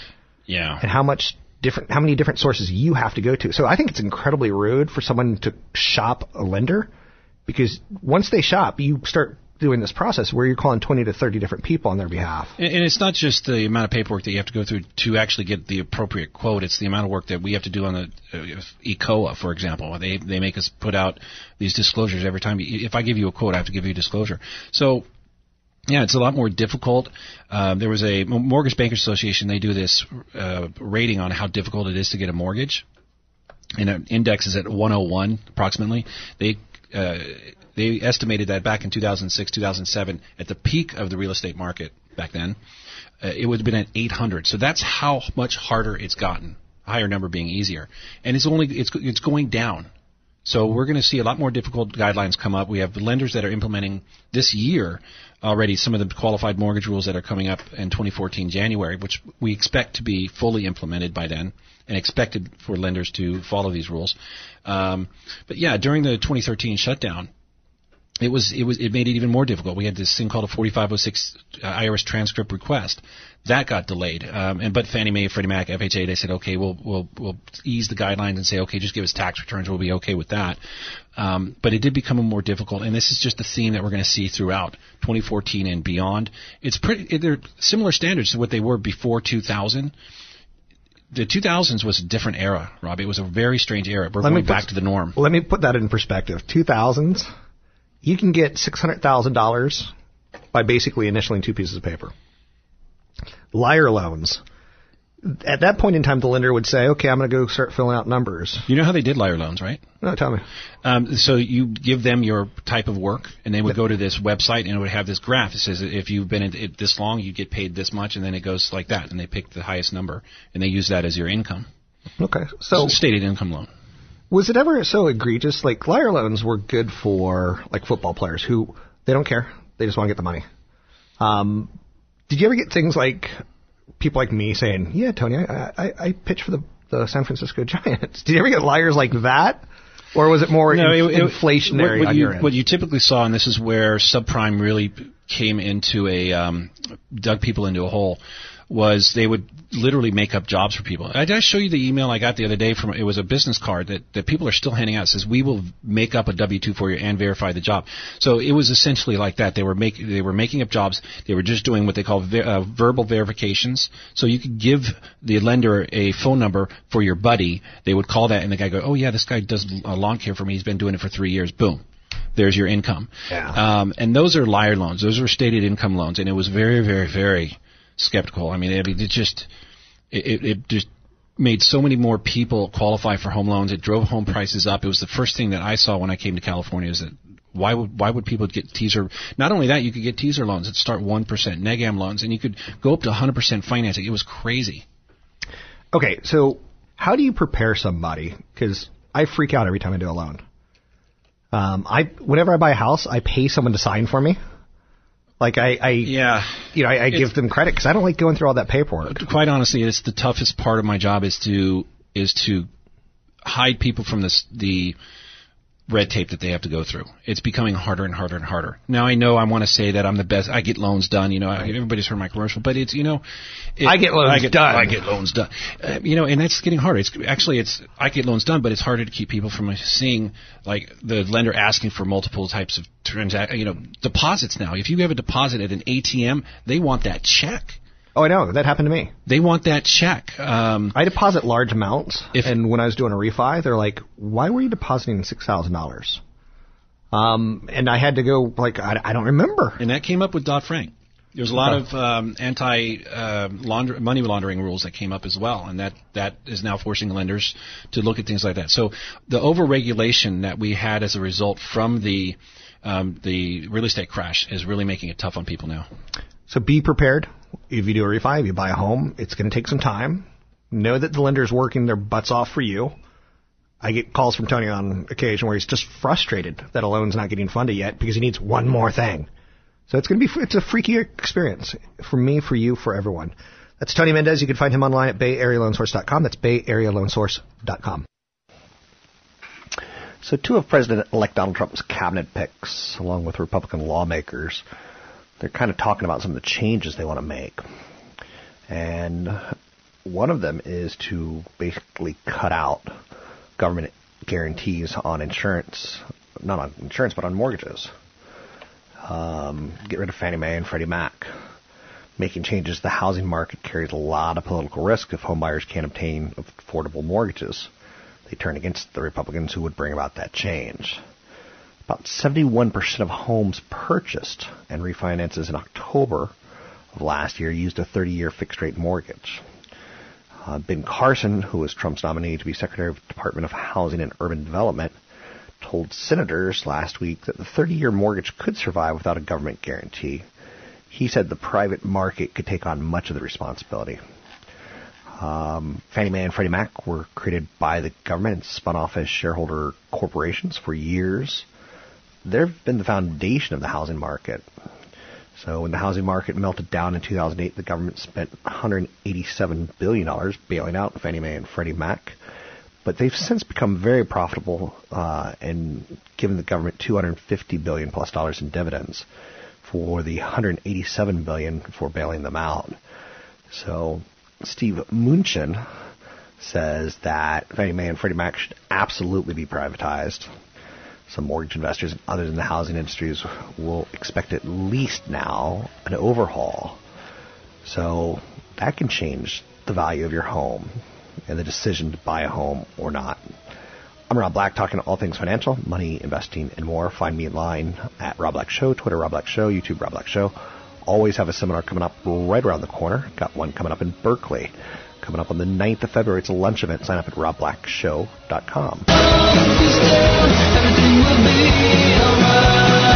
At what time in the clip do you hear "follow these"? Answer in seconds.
63.42-63.90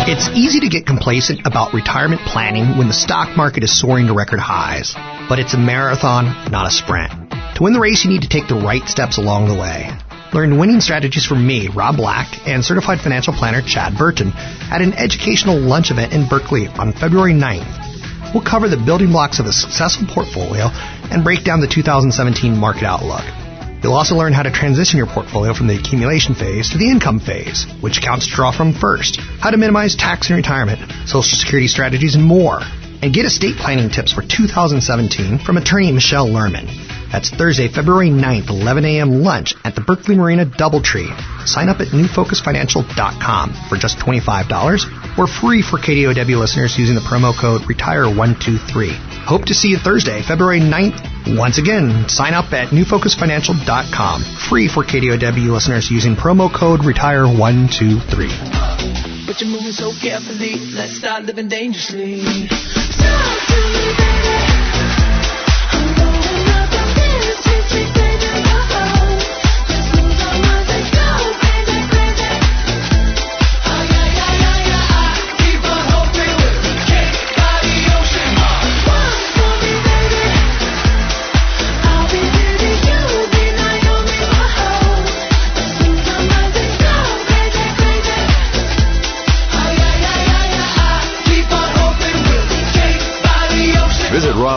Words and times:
It's 0.06 0.28
easy 0.36 0.60
to 0.60 0.68
get 0.68 0.86
complacent 0.86 1.46
about 1.46 1.72
retirement 1.72 2.20
planning 2.22 2.76
when 2.76 2.88
the 2.88 2.94
stock 2.94 3.36
market 3.36 3.64
is 3.64 3.80
soaring 3.80 4.06
to 4.08 4.12
record 4.12 4.38
highs. 4.38 4.94
But 5.28 5.38
it's 5.38 5.54
a 5.54 5.58
marathon, 5.58 6.50
not 6.50 6.66
a 6.66 6.70
sprint. 6.70 7.10
To 7.56 7.62
win 7.62 7.72
the 7.72 7.80
race, 7.80 8.04
you 8.04 8.10
need 8.10 8.22
to 8.22 8.28
take 8.28 8.48
the 8.48 8.54
right 8.54 8.86
steps 8.86 9.16
along 9.16 9.48
the 9.48 9.54
way. 9.54 9.90
Learn 10.34 10.58
winning 10.58 10.80
strategies 10.80 11.24
from 11.24 11.46
me, 11.46 11.68
Rob 11.68 11.96
Black, 11.96 12.26
and 12.46 12.64
certified 12.64 13.00
financial 13.00 13.32
planner 13.32 13.62
Chad 13.62 13.96
Burton 13.96 14.32
at 14.34 14.82
an 14.82 14.92
educational 14.92 15.58
lunch 15.58 15.90
event 15.90 16.12
in 16.12 16.28
Berkeley 16.28 16.66
on 16.66 16.92
February 16.92 17.32
9th. 17.32 17.93
We'll 18.34 18.42
cover 18.42 18.68
the 18.68 18.76
building 18.76 19.12
blocks 19.12 19.38
of 19.38 19.46
a 19.46 19.52
successful 19.52 20.08
portfolio 20.08 20.66
and 21.12 21.22
break 21.22 21.44
down 21.44 21.60
the 21.60 21.68
2017 21.68 22.56
market 22.56 22.82
outlook. 22.82 23.22
You'll 23.80 23.94
also 23.94 24.16
learn 24.16 24.32
how 24.32 24.42
to 24.42 24.50
transition 24.50 24.98
your 24.98 25.06
portfolio 25.06 25.54
from 25.54 25.68
the 25.68 25.78
accumulation 25.78 26.34
phase 26.34 26.70
to 26.70 26.78
the 26.78 26.90
income 26.90 27.20
phase, 27.20 27.64
which 27.80 27.98
accounts 27.98 28.26
to 28.26 28.34
draw 28.34 28.50
from 28.50 28.72
first, 28.72 29.20
how 29.20 29.50
to 29.50 29.56
minimize 29.56 29.94
tax 29.94 30.30
in 30.30 30.36
retirement, 30.36 30.80
social 31.06 31.38
security 31.38 31.68
strategies, 31.68 32.16
and 32.16 32.24
more. 32.24 32.58
And 33.02 33.14
get 33.14 33.24
estate 33.24 33.56
planning 33.56 33.90
tips 33.90 34.12
for 34.12 34.22
2017 34.22 35.38
from 35.38 35.56
attorney 35.56 35.92
Michelle 35.92 36.26
Lerman. 36.26 36.66
That's 37.14 37.30
Thursday, 37.30 37.68
February 37.68 38.10
9th, 38.10 38.50
11 38.50 38.84
a.m. 38.84 39.22
lunch 39.22 39.54
at 39.64 39.76
the 39.76 39.82
Berkeley 39.82 40.16
Marina 40.16 40.44
Doubletree. 40.44 41.06
Sign 41.46 41.68
up 41.68 41.78
at 41.78 41.86
newfocusfinancial.com 41.94 43.54
for 43.68 43.76
just 43.76 44.00
$25 44.00 45.16
or 45.16 45.28
free 45.28 45.62
for 45.62 45.78
KDOW 45.78 46.36
listeners 46.36 46.76
using 46.76 46.96
the 46.96 47.00
promo 47.02 47.32
code 47.32 47.60
RETIRE123. 47.70 48.90
Hope 49.26 49.44
to 49.44 49.54
see 49.54 49.68
you 49.68 49.78
Thursday, 49.78 50.22
February 50.22 50.58
9th. 50.58 51.38
Once 51.38 51.58
again, 51.58 52.08
sign 52.08 52.34
up 52.34 52.52
at 52.52 52.70
newfocusfinancial.com. 52.70 54.24
Free 54.50 54.66
for 54.66 54.82
KDOW 54.82 55.52
listeners 55.52 55.92
using 55.92 56.16
promo 56.16 56.52
code 56.52 56.80
RETIRE123. 56.80 59.26
But 59.28 59.40
you're 59.40 59.50
moving 59.50 59.70
so 59.70 59.92
carefully, 60.02 60.56
let's 60.74 60.96
start 60.96 61.22
living 61.22 61.46
dangerously. 61.46 62.48
Visit 63.76 63.88
Rob 63.88 64.03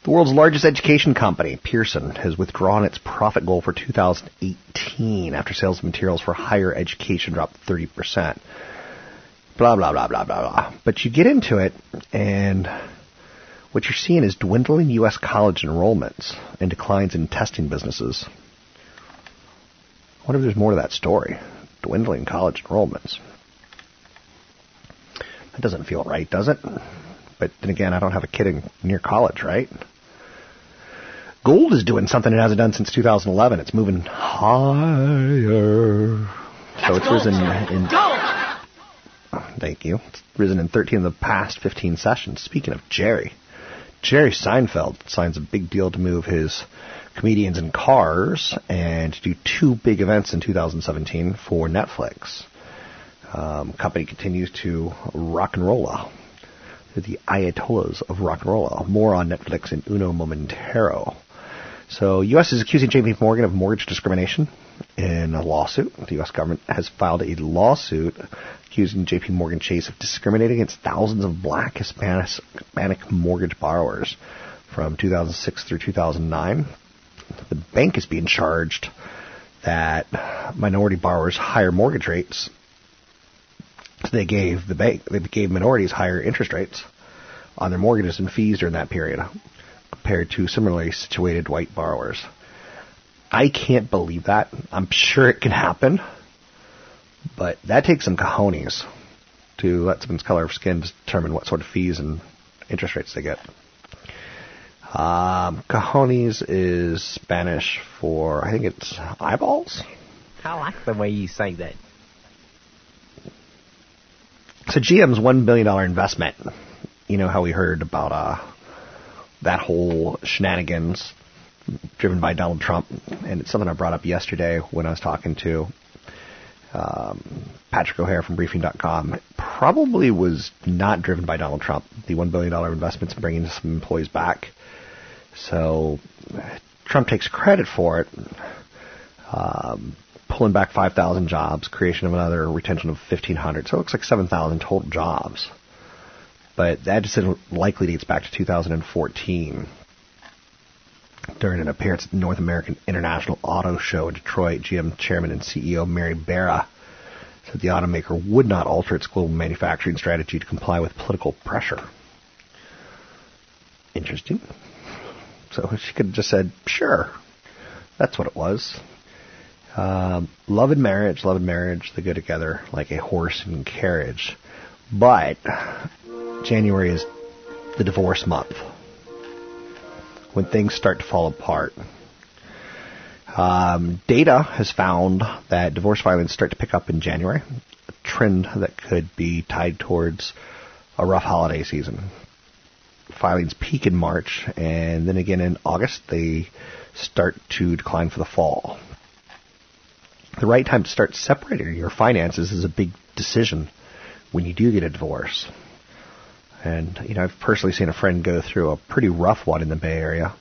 The 0.04 0.10
world's 0.10 0.32
largest 0.32 0.64
education 0.64 1.14
company, 1.14 1.56
Pearson, 1.62 2.10
has 2.16 2.36
withdrawn 2.36 2.84
its 2.84 2.98
profit 2.98 3.46
goal 3.46 3.60
for 3.60 3.72
2018 3.72 5.32
after 5.32 5.54
sales 5.54 5.78
of 5.78 5.84
materials 5.84 6.20
for 6.20 6.32
higher 6.32 6.74
education 6.74 7.34
dropped 7.34 7.56
30%. 7.66 8.40
Blah, 9.56 9.76
blah, 9.76 9.92
blah, 9.92 10.08
blah, 10.08 10.24
blah, 10.24 10.24
blah. 10.24 10.74
But 10.84 11.04
you 11.04 11.10
get 11.12 11.28
into 11.28 11.58
it, 11.58 11.72
and 12.12 12.66
what 13.70 13.84
you're 13.84 13.92
seeing 13.92 14.24
is 14.24 14.34
dwindling 14.34 14.90
U.S. 14.90 15.18
college 15.18 15.62
enrollments 15.62 16.34
and 16.58 16.68
declines 16.68 17.14
in 17.14 17.28
testing 17.28 17.68
businesses. 17.68 18.24
I 20.22 20.26
wonder 20.26 20.38
if 20.38 20.42
there's 20.42 20.56
more 20.56 20.72
to 20.72 20.76
that 20.76 20.90
story. 20.90 21.38
Dwindling 21.82 22.24
college 22.24 22.64
enrollments. 22.64 23.18
That 25.52 25.60
doesn't 25.60 25.84
feel 25.84 26.02
right, 26.02 26.28
does 26.28 26.48
it? 26.48 26.58
But 27.38 27.52
then 27.60 27.70
again, 27.70 27.94
I 27.94 28.00
don't 28.00 28.12
have 28.12 28.24
a 28.24 28.28
kid 28.28 28.48
in, 28.48 28.62
near 28.82 28.98
college, 28.98 29.42
right? 29.44 29.68
Gold 31.44 31.72
is 31.72 31.82
doing 31.82 32.06
something 32.06 32.32
it 32.32 32.36
hasn't 32.36 32.58
done 32.58 32.72
since 32.72 32.92
2011. 32.92 33.58
It's 33.58 33.74
moving 33.74 34.02
higher. 34.02 34.68
So 36.86 36.94
it's 36.94 37.10
risen 37.10 37.34
in. 37.34 37.88
Thank 39.58 39.84
you. 39.84 39.98
It's 40.08 40.22
risen 40.38 40.60
in 40.60 40.68
13 40.68 40.98
of 40.98 41.02
the 41.02 41.18
past 41.18 41.58
15 41.58 41.96
sessions. 41.96 42.40
Speaking 42.40 42.74
of 42.74 42.80
Jerry, 42.88 43.32
Jerry 44.02 44.30
Seinfeld 44.30 45.08
signs 45.08 45.36
a 45.36 45.40
big 45.40 45.68
deal 45.68 45.90
to 45.90 45.98
move 45.98 46.24
his 46.24 46.62
comedians 47.16 47.58
in 47.58 47.72
cars 47.72 48.56
and 48.68 49.16
do 49.22 49.34
two 49.44 49.74
big 49.74 50.00
events 50.00 50.34
in 50.34 50.40
2017 50.40 51.34
for 51.34 51.66
Netflix. 51.68 52.44
Um, 53.32 53.72
company 53.72 54.04
continues 54.06 54.50
to 54.62 54.92
rock 55.12 55.56
and 55.56 55.66
roll. 55.66 56.08
The 56.94 57.18
Ayatollahs 57.26 58.02
of 58.08 58.20
rock 58.20 58.42
and 58.42 58.52
roll. 58.52 58.84
More 58.88 59.14
on 59.14 59.28
Netflix 59.28 59.72
in 59.72 59.82
uno 59.90 60.12
momentero. 60.12 61.16
So, 61.98 62.22
U.S. 62.22 62.54
is 62.54 62.62
accusing 62.62 62.88
J.P. 62.88 63.16
Morgan 63.20 63.44
of 63.44 63.52
mortgage 63.52 63.84
discrimination 63.84 64.48
in 64.96 65.34
a 65.34 65.42
lawsuit. 65.42 65.92
The 65.94 66.14
U.S. 66.14 66.30
government 66.30 66.60
has 66.66 66.88
filed 66.88 67.20
a 67.20 67.34
lawsuit 67.34 68.14
accusing 68.66 69.04
J.P. 69.04 69.34
Morgan 69.34 69.60
Chase 69.60 69.90
of 69.90 69.98
discriminating 69.98 70.56
against 70.56 70.80
thousands 70.80 71.22
of 71.22 71.42
black 71.42 71.76
Hispanic, 71.76 73.10
mortgage 73.10 73.60
borrowers 73.60 74.16
from 74.74 74.96
2006 74.96 75.64
through 75.64 75.80
2009. 75.80 76.64
The 77.50 77.62
bank 77.74 77.98
is 77.98 78.06
being 78.06 78.24
charged 78.24 78.88
that 79.62 80.06
minority 80.56 80.96
borrowers 80.96 81.36
higher 81.36 81.72
mortgage 81.72 82.06
rates. 82.06 82.48
They 84.10 84.24
gave 84.24 84.66
the 84.66 84.74
bank, 84.74 85.02
they 85.10 85.18
gave 85.18 85.50
minorities 85.50 85.92
higher 85.92 86.22
interest 86.22 86.54
rates 86.54 86.84
on 87.58 87.70
their 87.70 87.78
mortgages 87.78 88.18
and 88.18 88.32
fees 88.32 88.60
during 88.60 88.72
that 88.72 88.88
period 88.88 89.20
compared 90.02 90.30
to 90.32 90.48
similarly 90.48 90.90
situated 90.90 91.48
white 91.48 91.72
borrowers. 91.74 92.20
I 93.30 93.48
can't 93.48 93.88
believe 93.88 94.24
that. 94.24 94.48
I'm 94.72 94.88
sure 94.90 95.30
it 95.30 95.40
can 95.40 95.52
happen, 95.52 96.00
but 97.36 97.58
that 97.68 97.84
takes 97.84 98.04
some 98.04 98.16
cojones 98.16 98.84
to 99.58 99.84
let 99.84 100.02
someone's 100.02 100.24
color 100.24 100.44
of 100.44 100.52
skin 100.52 100.82
determine 101.06 101.32
what 101.32 101.46
sort 101.46 101.60
of 101.60 101.66
fees 101.66 102.00
and 102.00 102.20
interest 102.68 102.96
rates 102.96 103.14
they 103.14 103.22
get. 103.22 103.38
Um, 104.92 105.62
cojones 105.70 106.44
is 106.46 107.02
Spanish 107.02 107.80
for, 108.00 108.44
I 108.44 108.50
think 108.50 108.64
it's 108.64 108.98
eyeballs. 109.20 109.82
I 110.44 110.54
like 110.54 110.74
the 110.84 110.94
way 110.94 111.10
you 111.10 111.28
say 111.28 111.54
that. 111.54 111.74
So 114.68 114.80
GM's 114.80 115.20
one 115.20 115.46
billion 115.46 115.66
dollar 115.66 115.84
investment. 115.84 116.34
You 117.06 117.18
know 117.18 117.28
how 117.28 117.42
we 117.42 117.52
heard 117.52 117.82
about 117.82 118.12
uh, 118.12 118.51
that 119.42 119.60
whole 119.60 120.18
shenanigans 120.22 121.12
driven 121.98 122.20
by 122.20 122.34
Donald 122.34 122.60
Trump, 122.60 122.86
and 123.24 123.40
it's 123.40 123.50
something 123.50 123.68
I 123.68 123.74
brought 123.74 123.92
up 123.92 124.04
yesterday 124.04 124.58
when 124.58 124.86
I 124.86 124.90
was 124.90 125.00
talking 125.00 125.36
to 125.36 125.66
um, 126.74 127.44
Patrick 127.70 127.98
O'Hare 128.00 128.22
from 128.22 128.36
Briefing.com. 128.36 129.20
Probably 129.36 130.10
was 130.10 130.50
not 130.66 131.02
driven 131.02 131.24
by 131.24 131.36
Donald 131.36 131.60
Trump. 131.60 131.84
The 132.06 132.14
one 132.14 132.30
billion 132.30 132.50
dollar 132.50 132.72
investments 132.72 133.14
bringing 133.14 133.46
some 133.46 133.74
employees 133.74 134.08
back. 134.08 134.48
So 135.36 135.98
Trump 136.84 137.08
takes 137.08 137.28
credit 137.28 137.66
for 137.66 138.00
it. 138.00 138.08
Um, 139.30 139.96
pulling 140.28 140.52
back 140.52 140.72
5,000 140.72 141.28
jobs, 141.28 141.68
creation 141.68 142.06
of 142.06 142.14
another 142.14 142.50
retention 142.50 142.90
of 142.90 142.96
1,500. 143.10 143.68
So 143.68 143.76
it 143.76 143.78
looks 143.78 143.94
like 143.94 144.04
7,000 144.04 144.60
total 144.60 144.88
jobs. 144.88 145.48
But 146.56 146.84
that 146.84 147.02
decision 147.02 147.38
likely 147.50 147.86
dates 147.86 148.04
back 148.04 148.24
to 148.24 148.30
2014 148.30 149.66
during 151.38 151.60
an 151.60 151.68
appearance 151.68 152.04
at 152.04 152.10
the 152.10 152.16
North 152.16 152.38
American 152.38 152.76
International 152.86 153.38
Auto 153.42 153.78
Show 153.78 154.08
in 154.08 154.14
Detroit. 154.14 154.62
GM 154.62 154.96
chairman 154.98 155.30
and 155.30 155.40
CEO 155.40 155.88
Mary 155.88 156.14
Barra 156.14 156.68
said 157.50 157.60
the 157.60 157.68
automaker 157.68 158.30
would 158.30 158.46
not 158.46 158.66
alter 158.66 158.94
its 158.96 159.06
global 159.06 159.28
manufacturing 159.28 159.96
strategy 159.96 160.38
to 160.38 160.46
comply 160.46 160.80
with 160.80 160.94
political 160.94 161.32
pressure. 161.44 161.80
Interesting. 163.94 164.40
So 165.52 165.70
she 165.76 165.92
could 165.92 166.06
have 166.06 166.14
just 166.14 166.30
said, 166.30 166.50
sure. 166.66 167.10
That's 167.98 168.18
what 168.18 168.26
it 168.26 168.34
was. 168.34 168.78
Um, 169.76 170.28
love 170.48 170.70
and 170.70 170.82
marriage, 170.82 171.24
love 171.24 171.36
and 171.36 171.46
marriage, 171.46 171.92
they 171.96 172.02
go 172.02 172.12
together 172.12 172.60
like 172.72 172.90
a 172.90 172.96
horse 172.96 173.42
and 173.46 173.64
carriage. 173.64 174.36
But 174.92 175.38
January 176.44 176.90
is 176.90 177.04
the 177.78 177.84
divorce 177.84 178.26
month 178.26 178.56
when 180.32 180.44
things 180.44 180.74
start 180.74 180.98
to 181.00 181.04
fall 181.04 181.28
apart. 181.28 181.72
Um, 183.34 184.00
data 184.06 184.42
has 184.42 184.70
found 184.70 185.22
that 185.48 185.74
divorce 185.74 186.00
filings 186.00 186.32
start 186.32 186.50
to 186.50 186.56
pick 186.56 186.74
up 186.74 186.90
in 186.90 187.00
January, 187.00 187.42
a 187.88 187.92
trend 188.02 188.46
that 188.56 188.76
could 188.76 189.08
be 189.16 189.42
tied 189.42 189.78
towards 189.78 190.32
a 190.98 191.06
rough 191.06 191.22
holiday 191.22 191.62
season. 191.62 191.98
Filings 193.20 193.54
peak 193.54 193.86
in 193.86 193.94
March, 193.94 194.44
and 194.56 195.08
then 195.08 195.16
again 195.16 195.40
in 195.40 195.56
August, 195.64 196.02
they 196.08 196.48
start 196.94 197.36
to 197.58 197.76
decline 197.76 198.10
for 198.10 198.18
the 198.18 198.24
fall 198.24 198.78
the 200.40 200.46
right 200.46 200.64
time 200.64 200.82
to 200.82 200.88
start 200.88 201.14
separating 201.14 201.74
your 201.74 201.90
finances 201.90 202.52
is 202.52 202.64
a 202.64 202.68
big 202.68 202.90
decision 203.16 203.68
when 204.30 204.44
you 204.44 204.54
do 204.54 204.72
get 204.72 204.82
a 204.82 204.90
divorce. 204.90 205.46
And, 206.64 206.98
you 207.08 207.14
know, 207.14 207.24
I've 207.24 207.38
personally 207.40 207.72
seen 207.72 207.88
a 207.88 207.92
friend 207.92 208.22
go 208.22 208.40
through 208.40 208.70
a 208.70 208.76
pretty 208.76 209.08
rough 209.08 209.46
one 209.46 209.62
in 209.62 209.68
the 209.68 209.76
Bay 209.76 209.98
Area. 209.98 210.32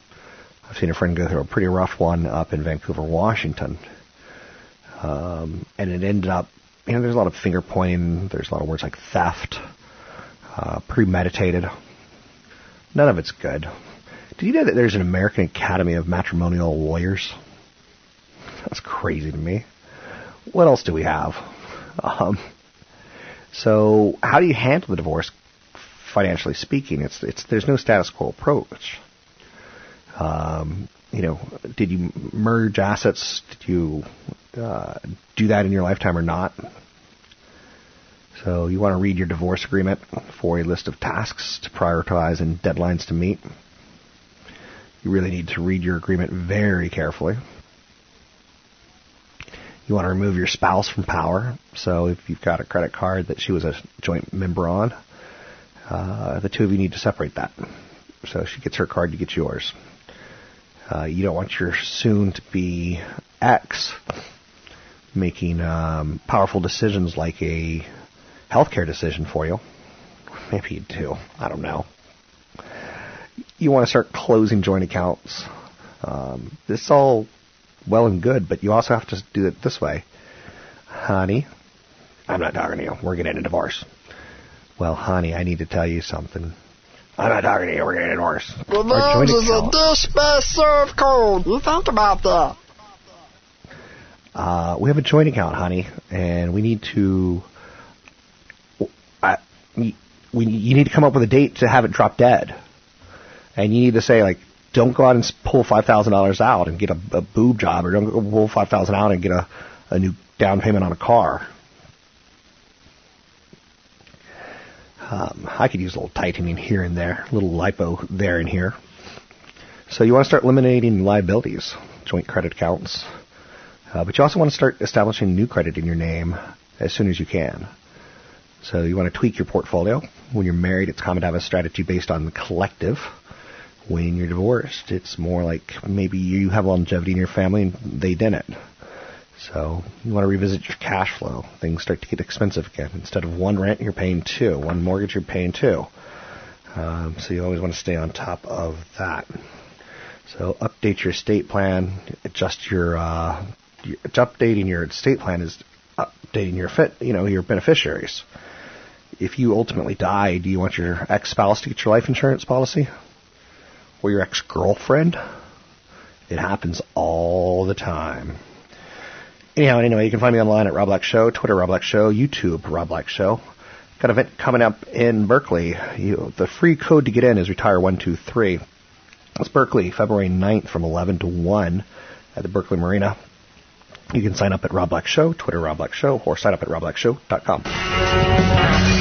I've 0.70 0.78
seen 0.78 0.90
a 0.90 0.94
friend 0.94 1.16
go 1.16 1.28
through 1.28 1.42
a 1.42 1.46
pretty 1.46 1.68
rough 1.68 2.00
one 2.00 2.26
up 2.26 2.54
in 2.54 2.64
Vancouver, 2.64 3.02
Washington. 3.02 3.78
Um, 5.02 5.66
and 5.78 5.92
it 5.92 6.04
ended 6.04 6.30
up, 6.30 6.48
you 6.86 6.94
know, 6.94 7.02
there's 7.02 7.16
a 7.16 7.18
lot 7.18 7.28
of 7.28 7.36
finger 7.36 7.62
pointing, 7.62 8.28
there's 8.28 8.50
a 8.50 8.54
lot 8.54 8.62
of 8.62 8.70
words 8.70 8.84
like 8.84 8.98
theft, 9.12 9.56
uh, 10.56 10.80
premeditated. 10.88 11.66
None 12.94 13.10
of 13.10 13.18
it's 13.18 13.32
good. 13.32 13.68
Did 14.38 14.46
you 14.46 14.54
know 14.54 14.66
that 14.66 14.76
there's 14.76 14.96
an 14.96 15.02
American 15.02 15.46
Academy 15.46 15.96
of 15.96 16.08
Matrimonial 16.08 16.78
Lawyers? 16.78 17.34
That's 18.62 18.80
crazy 18.80 19.32
to 19.32 19.38
me 19.38 19.66
what 20.52 20.68
else 20.68 20.84
do 20.84 20.94
we 20.94 21.04
have? 21.04 21.34
Um, 22.02 22.40
so, 23.52 24.18
how 24.24 24.40
do 24.40 24.46
you 24.46 24.54
handle 24.54 24.88
the 24.88 24.96
divorce, 24.96 25.30
financially 26.14 26.54
speaking? 26.54 27.02
It's 27.02 27.24
it's 27.24 27.44
there's 27.46 27.68
no 27.68 27.78
status 27.78 28.10
quo 28.10 28.30
approach. 28.30 29.00
Um, 30.18 30.90
you 31.12 31.22
know, 31.22 31.40
did 31.76 31.92
you 31.92 32.12
merge 32.34 32.80
assets? 32.80 33.42
Did 33.52 33.70
you 33.70 34.04
uh, 34.56 35.00
do 35.36 35.48
that 35.48 35.66
in 35.66 35.72
your 35.72 35.84
lifetime 35.84 36.18
or 36.18 36.22
not? 36.22 36.54
So 38.44 38.68
you 38.68 38.80
want 38.80 38.94
to 38.94 38.98
read 38.98 39.18
your 39.18 39.28
divorce 39.28 39.66
agreement 39.66 40.00
for 40.40 40.60
a 40.60 40.64
list 40.64 40.88
of 40.88 41.00
tasks 41.00 41.60
to 41.64 41.70
prioritize 41.70 42.40
and 42.42 42.58
deadlines 42.62 43.08
to 43.08 43.14
meet. 43.14 43.40
You 45.04 45.12
really 45.12 45.30
need 45.30 45.50
to 45.50 45.62
read 45.62 45.84
your 45.84 45.98
agreement 45.98 46.32
very 46.32 46.90
carefully 46.90 47.36
you 49.92 49.96
want 49.96 50.06
to 50.06 50.10
remove 50.10 50.38
your 50.38 50.48
spouse 50.48 50.90
from 50.90 51.04
power. 51.04 51.58
So 51.76 52.08
if 52.08 52.30
you've 52.30 52.42
got 52.42 52.62
a 52.62 52.64
credit 52.64 52.94
card 52.94 53.28
that 53.28 53.42
she 53.42 53.52
was 53.52 53.66
a 53.66 53.74
joint 54.02 54.32
member 54.32 54.68
on, 54.68 54.94
uh, 55.90 56.40
the 56.40 56.50
two 56.50 56.64
of 56.64 56.72
you 56.72 56.78
need 56.78 56.94
to 56.94 57.00
separate 57.00 57.36
that. 57.36 57.52
So 58.26 58.46
she 58.46 58.62
gets 58.62 58.78
her 58.78 58.86
card, 58.86 59.12
you 59.12 59.18
get 59.18 59.36
yours. 59.36 59.74
Uh, 60.90 61.06
you 61.06 61.24
don't 61.24 61.36
want 61.36 61.60
your 61.60 61.74
soon-to-be 61.74 63.02
ex 63.42 63.94
making 65.16 65.60
um, 65.62 66.22
powerful 66.28 66.60
decisions 66.60 67.18
like 67.18 67.42
a 67.42 67.86
healthcare 68.50 68.86
decision 68.86 69.26
for 69.26 69.46
you. 69.46 69.60
Maybe 70.52 70.76
you 70.76 70.82
do. 70.82 71.16
I 71.40 71.50
don't 71.50 71.62
know. 71.62 71.86
You 73.58 73.72
want 73.72 73.86
to 73.86 73.90
start 73.90 74.12
closing 74.14 74.62
joint 74.62 74.84
accounts. 74.84 75.44
Um, 76.04 76.58
this 76.68 76.82
is 76.82 76.92
all 76.92 77.28
well 77.90 78.06
and 78.06 78.22
good, 78.22 78.48
but 78.50 78.64
you 78.64 78.72
also 78.72 78.94
have 78.94 79.08
to 79.10 79.18
do 79.34 79.48
it 79.48 79.56
this 79.64 79.80
way. 79.80 80.04
Honey, 80.88 81.48
I'm 82.28 82.40
not 82.40 82.54
talking 82.54 82.78
to 82.78 82.84
you. 82.84 82.94
We're 83.02 83.16
getting 83.16 83.38
a 83.38 83.42
divorce. 83.42 83.84
Well, 84.80 84.96
honey, 84.96 85.34
I 85.34 85.44
need 85.44 85.60
to 85.60 85.66
tell 85.66 85.86
you 85.88 86.02
something. 86.02 86.54
I'm 87.18 87.30
not 87.30 87.42
talking 87.42 87.68
to 87.68 87.76
you. 87.76 87.86
We're 87.86 87.96
getting 87.96 88.22
worse. 88.22 88.52
divorce. 88.58 88.86
Revenge 88.86 89.30
is 89.30 89.50
a 89.50 89.70
dish 89.72 90.14
best 90.14 90.48
served 90.48 90.98
cold. 90.98 91.46
You 91.46 91.60
think 91.60 91.88
about 91.88 92.24
that. 92.24 92.58
Uh, 94.34 94.78
we 94.80 94.90
have 94.90 94.98
a 94.98 95.02
joint 95.02 95.28
account, 95.28 95.56
honey, 95.56 95.88
and 96.10 96.54
we 96.54 96.62
need 96.62 96.84
to. 96.94 97.44
I, 99.22 99.38
we, 99.76 99.96
you 100.34 100.76
need 100.76 100.86
to 100.86 100.90
come 100.90 101.04
up 101.04 101.14
with 101.14 101.24
a 101.24 101.28
date 101.28 101.58
to 101.58 101.68
have 101.68 101.86
it 101.86 101.92
drop 101.92 102.18
dead. 102.18 102.56
And 103.58 103.76
you 103.76 103.82
need 103.82 103.94
to 103.96 104.02
say, 104.02 104.24
like, 104.24 104.38
don't 104.74 104.96
go 104.96 105.04
out 105.04 105.16
and 105.18 105.32
pull 105.44 105.66
five 105.66 105.86
thousand 105.86 106.14
dollars 106.14 106.40
out 106.40 106.70
and 106.70 106.80
get 106.80 106.90
a, 106.90 106.98
a 107.12 107.22
boob 107.22 107.60
job, 107.60 107.86
or 107.86 107.92
don't 107.92 108.10
go 108.10 108.22
pull 108.22 108.48
five 108.48 108.70
thousand 108.70 108.96
out 108.96 109.12
and 109.12 109.22
get 109.22 109.32
a, 109.32 109.48
a 109.90 110.00
new 110.00 110.14
down 110.40 110.62
payment 110.62 110.84
on 110.86 110.94
a 110.94 110.96
car. 110.96 111.46
Um, 115.12 115.46
I 115.46 115.68
could 115.68 115.82
use 115.82 115.94
a 115.94 116.00
little 116.00 116.16
tightening 116.16 116.56
here 116.56 116.84
and 116.84 116.96
there, 116.96 117.26
a 117.30 117.34
little 117.34 117.50
lipo 117.52 118.08
there 118.10 118.40
and 118.40 118.48
here. 118.48 118.74
So 119.90 120.06
you 120.06 120.14
want 120.14 120.24
to 120.24 120.30
start 120.30 120.44
eliminating 120.44 121.04
liabilities, 121.04 121.76
joint 122.06 122.30
credit 122.30 122.54
accounts, 122.54 123.04
uh, 123.94 124.06
but 124.06 124.18
you 124.18 124.24
also 124.24 124.40
want 124.40 124.52
to 124.52 124.56
start 124.56 124.80
establishing 124.80 125.36
new 125.36 125.48
credit 125.48 125.78
in 125.78 125.86
your 125.86 125.96
name 125.96 126.36
as 126.80 126.94
soon 126.94 127.10
as 127.10 127.20
you 127.20 127.26
can. 127.26 127.68
So 128.64 128.84
you 128.84 128.96
want 128.96 129.12
to 129.14 129.20
tweak 129.20 129.38
your 129.38 129.46
portfolio. 129.46 130.02
When 130.32 130.46
you're 130.46 130.56
married, 130.56 130.88
it's 130.88 131.02
common 131.02 131.22
to 131.22 131.28
have 131.28 131.36
a 131.36 131.42
strategy 131.42 131.84
based 131.84 132.10
on 132.10 132.24
the 132.24 132.32
collective 132.32 132.98
when 133.90 134.16
you're 134.16 134.30
divorced. 134.30 134.92
It's 134.92 135.20
more 135.20 135.44
like 135.44 135.74
maybe 135.86 136.20
you 136.20 136.52
have 136.52 136.64
longevity 136.64 137.12
in 137.12 137.18
your 137.18 137.28
family 137.28 137.64
and 137.64 137.74
they 137.74 138.16
didn't. 138.16 138.46
So 139.48 139.84
you 140.04 140.14
want 140.14 140.24
to 140.24 140.28
revisit 140.28 140.68
your 140.68 140.78
cash 140.78 141.18
flow. 141.18 141.44
Things 141.60 141.82
start 141.82 142.02
to 142.02 142.08
get 142.08 142.20
expensive 142.20 142.68
again. 142.68 142.92
Instead 142.94 143.24
of 143.24 143.36
one 143.36 143.60
rent, 143.60 143.82
you're 143.82 143.94
paying 143.94 144.22
two. 144.22 144.58
One 144.58 144.84
mortgage, 144.84 145.16
you're 145.16 145.24
paying 145.24 145.52
two. 145.52 145.86
Um, 146.76 147.16
so 147.20 147.34
you 147.34 147.44
always 147.44 147.60
want 147.60 147.74
to 147.74 147.80
stay 147.80 147.96
on 147.96 148.12
top 148.12 148.46
of 148.46 148.76
that. 149.00 149.26
So 150.38 150.56
update 150.62 151.04
your 151.04 151.12
estate 151.12 151.50
plan. 151.50 152.00
Adjust 152.24 152.70
your, 152.70 152.98
uh, 152.98 153.46
updating 153.84 154.68
your 154.68 154.84
estate 154.84 155.20
plan 155.20 155.42
is 155.42 155.62
updating 155.98 156.56
your 156.56 156.70
fit, 156.70 156.94
you 157.02 157.14
know, 157.14 157.26
your 157.26 157.42
beneficiaries. 157.42 158.24
If 159.20 159.40
you 159.40 159.56
ultimately 159.56 159.96
die, 159.96 160.38
do 160.38 160.50
you 160.50 160.60
want 160.60 160.78
your 160.78 161.06
ex 161.10 161.32
spouse 161.32 161.62
to 161.62 161.70
get 161.70 161.84
your 161.84 161.94
life 161.94 162.08
insurance 162.08 162.46
policy? 162.46 162.88
or 164.02 164.12
your 164.12 164.22
ex 164.22 164.42
girlfriend. 164.42 165.16
It 166.30 166.40
happens 166.40 166.82
all 166.96 167.66
the 167.66 167.76
time. 167.76 168.38
Anyhow, 169.56 169.80
anyway, 169.80 170.06
you 170.06 170.12
can 170.12 170.22
find 170.22 170.34
me 170.34 170.40
online 170.40 170.68
at 170.68 170.74
Rob 170.74 170.88
Black 170.88 171.04
Show, 171.04 171.30
Twitter 171.30 171.56
Rob 171.56 171.68
Black 171.68 171.84
Show, 171.84 172.12
YouTube 172.12 172.70
Rob 172.70 172.88
Black 172.88 173.10
Show. 173.10 173.42
Got 174.00 174.10
an 174.10 174.12
event 174.12 174.38
coming 174.38 174.62
up 174.62 174.88
in 174.88 175.28
Berkeley. 175.28 175.76
You, 175.98 176.32
the 176.38 176.48
free 176.48 176.78
code 176.78 177.06
to 177.06 177.12
get 177.12 177.26
in 177.26 177.38
is 177.38 177.50
Retire 177.50 177.80
One 177.80 177.98
Two 177.98 178.16
Three. 178.16 178.60
That's 179.36 179.50
Berkeley, 179.50 179.92
February 179.92 180.30
9th 180.30 180.70
from 180.70 180.84
11 180.84 181.20
to 181.20 181.28
1 181.28 181.84
at 182.36 182.44
the 182.44 182.50
Berkeley 182.50 182.78
Marina. 182.78 183.18
You 184.14 184.22
can 184.22 184.36
sign 184.36 184.54
up 184.54 184.66
at 184.66 184.74
Rob 184.74 184.90
Black 184.90 185.06
Show, 185.06 185.34
Twitter 185.34 185.60
Rob 185.60 185.78
Black 185.78 185.94
Show, 185.94 186.22
or 186.26 186.38
sign 186.38 186.54
up 186.54 186.64
at 186.64 186.70
robblackshow.com. 186.70 189.01